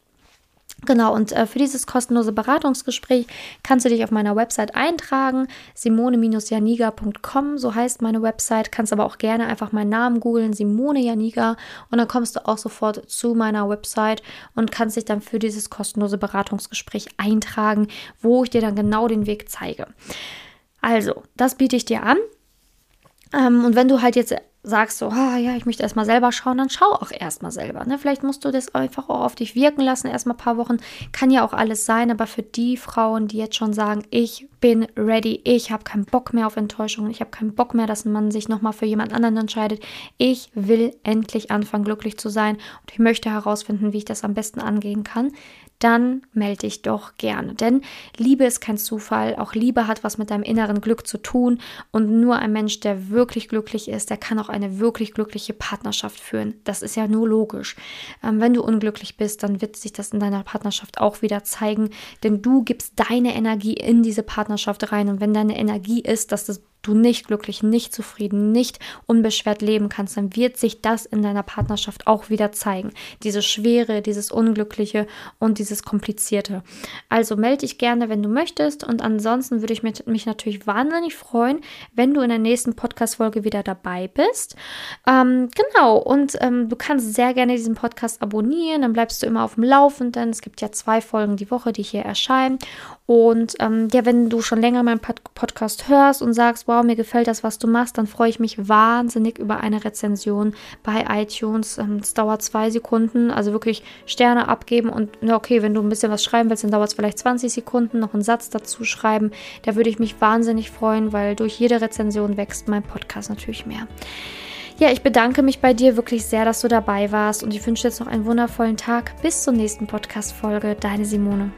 Genau, 0.85 1.13
und 1.13 1.31
äh, 1.31 1.45
für 1.45 1.59
dieses 1.59 1.85
kostenlose 1.85 2.31
Beratungsgespräch 2.31 3.27
kannst 3.61 3.85
du 3.85 3.89
dich 3.89 4.03
auf 4.03 4.09
meiner 4.09 4.35
Website 4.35 4.73
eintragen, 4.73 5.47
simone-janiga.com, 5.75 7.57
so 7.59 7.75
heißt 7.75 8.01
meine 8.01 8.23
Website, 8.23 8.71
kannst 8.71 8.91
aber 8.91 9.05
auch 9.05 9.19
gerne 9.19 9.45
einfach 9.45 9.71
meinen 9.71 9.89
Namen 9.89 10.19
googeln, 10.19 10.53
Simone 10.53 11.01
Janiga, 11.01 11.55
und 11.91 11.99
dann 11.99 12.07
kommst 12.07 12.35
du 12.35 12.47
auch 12.47 12.57
sofort 12.57 13.09
zu 13.09 13.35
meiner 13.35 13.69
Website 13.69 14.23
und 14.55 14.71
kannst 14.71 14.97
dich 14.97 15.05
dann 15.05 15.21
für 15.21 15.37
dieses 15.37 15.69
kostenlose 15.69 16.17
Beratungsgespräch 16.17 17.09
eintragen, 17.17 17.87
wo 18.19 18.43
ich 18.43 18.49
dir 18.49 18.61
dann 18.61 18.75
genau 18.75 19.07
den 19.07 19.27
Weg 19.27 19.49
zeige. 19.49 19.85
Also, 20.81 21.21
das 21.37 21.55
biete 21.55 21.75
ich 21.75 21.85
dir 21.85 22.01
an. 22.01 22.17
Ähm, 23.33 23.65
und 23.65 23.75
wenn 23.75 23.87
du 23.87 24.01
halt 24.01 24.15
jetzt 24.15 24.33
sagst 24.63 24.99
so, 24.99 25.07
ah, 25.07 25.37
ja, 25.37 25.55
ich 25.55 25.65
möchte 25.65 25.81
erstmal 25.81 26.05
selber 26.05 26.31
schauen, 26.31 26.59
dann 26.59 26.69
schau 26.69 26.85
auch 26.85 27.11
erstmal 27.11 27.51
selber. 27.51 27.83
Ne? 27.85 27.97
Vielleicht 27.97 28.21
musst 28.21 28.45
du 28.45 28.51
das 28.51 28.75
einfach 28.75 29.09
auch 29.09 29.21
auf 29.21 29.35
dich 29.35 29.55
wirken 29.55 29.81
lassen, 29.81 30.07
erstmal 30.07 30.35
ein 30.35 30.39
paar 30.39 30.57
Wochen. 30.57 30.77
Kann 31.11 31.31
ja 31.31 31.43
auch 31.43 31.53
alles 31.53 31.87
sein, 31.87 32.11
aber 32.11 32.27
für 32.27 32.43
die 32.43 32.77
Frauen, 32.77 33.27
die 33.27 33.37
jetzt 33.37 33.55
schon 33.55 33.73
sagen, 33.73 34.03
ich 34.11 34.47
bin 34.59 34.85
ready, 34.95 35.41
ich 35.45 35.71
habe 35.71 35.83
keinen 35.83 36.05
Bock 36.05 36.33
mehr 36.33 36.45
auf 36.45 36.57
Enttäuschung, 36.57 37.09
ich 37.09 37.21
habe 37.21 37.31
keinen 37.31 37.55
Bock 37.55 37.73
mehr, 37.73 37.87
dass 37.87 38.05
ein 38.05 38.11
Mann 38.11 38.29
sich 38.29 38.49
nochmal 38.49 38.73
für 38.73 38.85
jemand 38.85 39.13
anderen 39.13 39.37
entscheidet. 39.37 39.81
Ich 40.17 40.51
will 40.53 40.95
endlich 41.01 41.49
anfangen, 41.49 41.83
glücklich 41.83 42.19
zu 42.19 42.29
sein 42.29 42.55
und 42.55 42.91
ich 42.91 42.99
möchte 42.99 43.31
herausfinden, 43.31 43.93
wie 43.93 43.97
ich 43.97 44.05
das 44.05 44.23
am 44.23 44.35
besten 44.35 44.59
angehen 44.59 45.03
kann 45.03 45.31
dann 45.83 46.21
melde 46.33 46.61
dich 46.61 46.83
doch 46.83 47.17
gerne. 47.17 47.55
Denn 47.55 47.81
Liebe 48.17 48.45
ist 48.45 48.61
kein 48.61 48.77
Zufall. 48.77 49.35
Auch 49.35 49.53
Liebe 49.53 49.87
hat 49.87 50.03
was 50.03 50.17
mit 50.17 50.29
deinem 50.29 50.43
inneren 50.43 50.79
Glück 50.79 51.07
zu 51.07 51.17
tun. 51.17 51.59
Und 51.91 52.21
nur 52.21 52.37
ein 52.37 52.53
Mensch, 52.53 52.79
der 52.79 53.09
wirklich 53.09 53.49
glücklich 53.49 53.89
ist, 53.89 54.09
der 54.09 54.17
kann 54.17 54.39
auch 54.39 54.49
eine 54.49 54.79
wirklich 54.79 55.13
glückliche 55.13 55.53
Partnerschaft 55.53 56.19
führen. 56.19 56.55
Das 56.63 56.81
ist 56.81 56.95
ja 56.95 57.07
nur 57.07 57.27
logisch. 57.27 57.75
Ähm, 58.23 58.39
wenn 58.39 58.53
du 58.53 58.63
unglücklich 58.63 59.17
bist, 59.17 59.43
dann 59.43 59.61
wird 59.61 59.75
sich 59.75 59.93
das 59.93 60.11
in 60.11 60.19
deiner 60.19 60.43
Partnerschaft 60.43 60.99
auch 60.99 61.21
wieder 61.21 61.43
zeigen. 61.43 61.89
Denn 62.23 62.41
du 62.41 62.63
gibst 62.63 62.93
deine 62.95 63.35
Energie 63.35 63.73
in 63.73 64.03
diese 64.03 64.23
Partnerschaft 64.23 64.91
rein. 64.91 65.09
Und 65.09 65.19
wenn 65.19 65.33
deine 65.33 65.57
Energie 65.57 66.01
ist, 66.01 66.31
dass 66.31 66.45
das 66.45 66.61
du 66.81 66.93
nicht 66.93 67.27
glücklich, 67.27 67.63
nicht 67.63 67.93
zufrieden, 67.93 68.51
nicht 68.51 68.79
unbeschwert 69.05 69.61
leben 69.61 69.89
kannst, 69.89 70.17
dann 70.17 70.35
wird 70.35 70.57
sich 70.57 70.81
das 70.81 71.05
in 71.05 71.21
deiner 71.21 71.43
Partnerschaft 71.43 72.07
auch 72.07 72.29
wieder 72.29 72.51
zeigen. 72.51 72.91
Diese 73.23 73.41
Schwere, 73.41 74.01
dieses 74.01 74.31
Unglückliche 74.31 75.07
und 75.39 75.59
dieses 75.59 75.83
Komplizierte. 75.83 76.63
Also 77.09 77.35
melde 77.35 77.59
dich 77.59 77.77
gerne, 77.77 78.09
wenn 78.09 78.23
du 78.23 78.29
möchtest. 78.29 78.83
Und 78.83 79.01
ansonsten 79.01 79.61
würde 79.61 79.73
ich 79.73 79.83
mich 79.83 80.25
natürlich 80.25 80.67
wahnsinnig 80.67 81.15
freuen, 81.15 81.61
wenn 81.93 82.13
du 82.13 82.21
in 82.21 82.29
der 82.29 82.39
nächsten 82.39 82.75
Podcast-Folge 82.75 83.43
wieder 83.43 83.63
dabei 83.63 84.07
bist. 84.07 84.55
Ähm, 85.07 85.49
genau, 85.55 85.97
und 85.97 86.37
ähm, 86.41 86.69
du 86.69 86.75
kannst 86.75 87.13
sehr 87.13 87.33
gerne 87.33 87.55
diesen 87.55 87.75
Podcast 87.75 88.21
abonnieren, 88.21 88.81
dann 88.81 88.93
bleibst 88.93 89.21
du 89.21 89.27
immer 89.27 89.43
auf 89.43 89.55
dem 89.55 89.63
Laufenden. 89.63 90.29
Es 90.29 90.41
gibt 90.41 90.61
ja 90.61 90.71
zwei 90.71 91.01
Folgen 91.01 91.35
die 91.37 91.51
Woche, 91.51 91.71
die 91.71 91.83
hier 91.83 92.01
erscheinen. 92.01 92.59
Und 93.11 93.55
ähm, 93.59 93.89
ja, 93.91 94.05
wenn 94.05 94.29
du 94.29 94.41
schon 94.41 94.61
länger 94.61 94.83
meinen 94.83 95.01
Pod 95.01 95.21
Podcast 95.35 95.89
hörst 95.89 96.21
und 96.21 96.33
sagst, 96.33 96.69
wow, 96.69 96.81
mir 96.81 96.95
gefällt 96.95 97.27
das, 97.27 97.43
was 97.43 97.59
du 97.59 97.67
machst, 97.67 97.97
dann 97.97 98.07
freue 98.07 98.29
ich 98.29 98.39
mich 98.39 98.69
wahnsinnig 98.69 99.37
über 99.37 99.59
eine 99.59 99.83
Rezension 99.83 100.53
bei 100.81 101.03
iTunes. 101.09 101.77
Ähm, 101.77 101.97
es 102.01 102.13
dauert 102.13 102.41
zwei 102.41 102.69
Sekunden, 102.69 103.29
also 103.29 103.51
wirklich 103.51 103.83
Sterne 104.05 104.47
abgeben 104.47 104.87
und 104.87 105.09
na 105.19 105.35
okay, 105.35 105.61
wenn 105.61 105.73
du 105.73 105.81
ein 105.81 105.89
bisschen 105.89 106.09
was 106.09 106.23
schreiben 106.23 106.49
willst, 106.49 106.63
dann 106.63 106.71
dauert 106.71 106.87
es 106.87 106.93
vielleicht 106.93 107.19
20 107.19 107.51
Sekunden, 107.51 107.99
noch 107.99 108.13
einen 108.13 108.23
Satz 108.23 108.49
dazu 108.49 108.85
schreiben. 108.85 109.31
Da 109.63 109.75
würde 109.75 109.89
ich 109.89 109.99
mich 109.99 110.21
wahnsinnig 110.21 110.71
freuen, 110.71 111.11
weil 111.11 111.35
durch 111.35 111.59
jede 111.59 111.81
Rezension 111.81 112.37
wächst 112.37 112.69
mein 112.69 112.81
Podcast 112.81 113.29
natürlich 113.29 113.65
mehr. 113.65 113.89
Ja, 114.79 114.89
ich 114.89 115.01
bedanke 115.01 115.43
mich 115.43 115.59
bei 115.59 115.73
dir 115.73 115.97
wirklich 115.97 116.25
sehr, 116.25 116.45
dass 116.45 116.61
du 116.61 116.69
dabei 116.69 117.11
warst 117.11 117.43
und 117.43 117.53
ich 117.53 117.67
wünsche 117.67 117.89
jetzt 117.89 117.99
noch 117.99 118.07
einen 118.07 118.23
wundervollen 118.23 118.77
Tag. 118.77 119.21
Bis 119.21 119.43
zur 119.43 119.51
nächsten 119.51 119.85
Podcast-Folge. 119.85 120.77
Deine 120.79 121.03
Simone. 121.03 121.51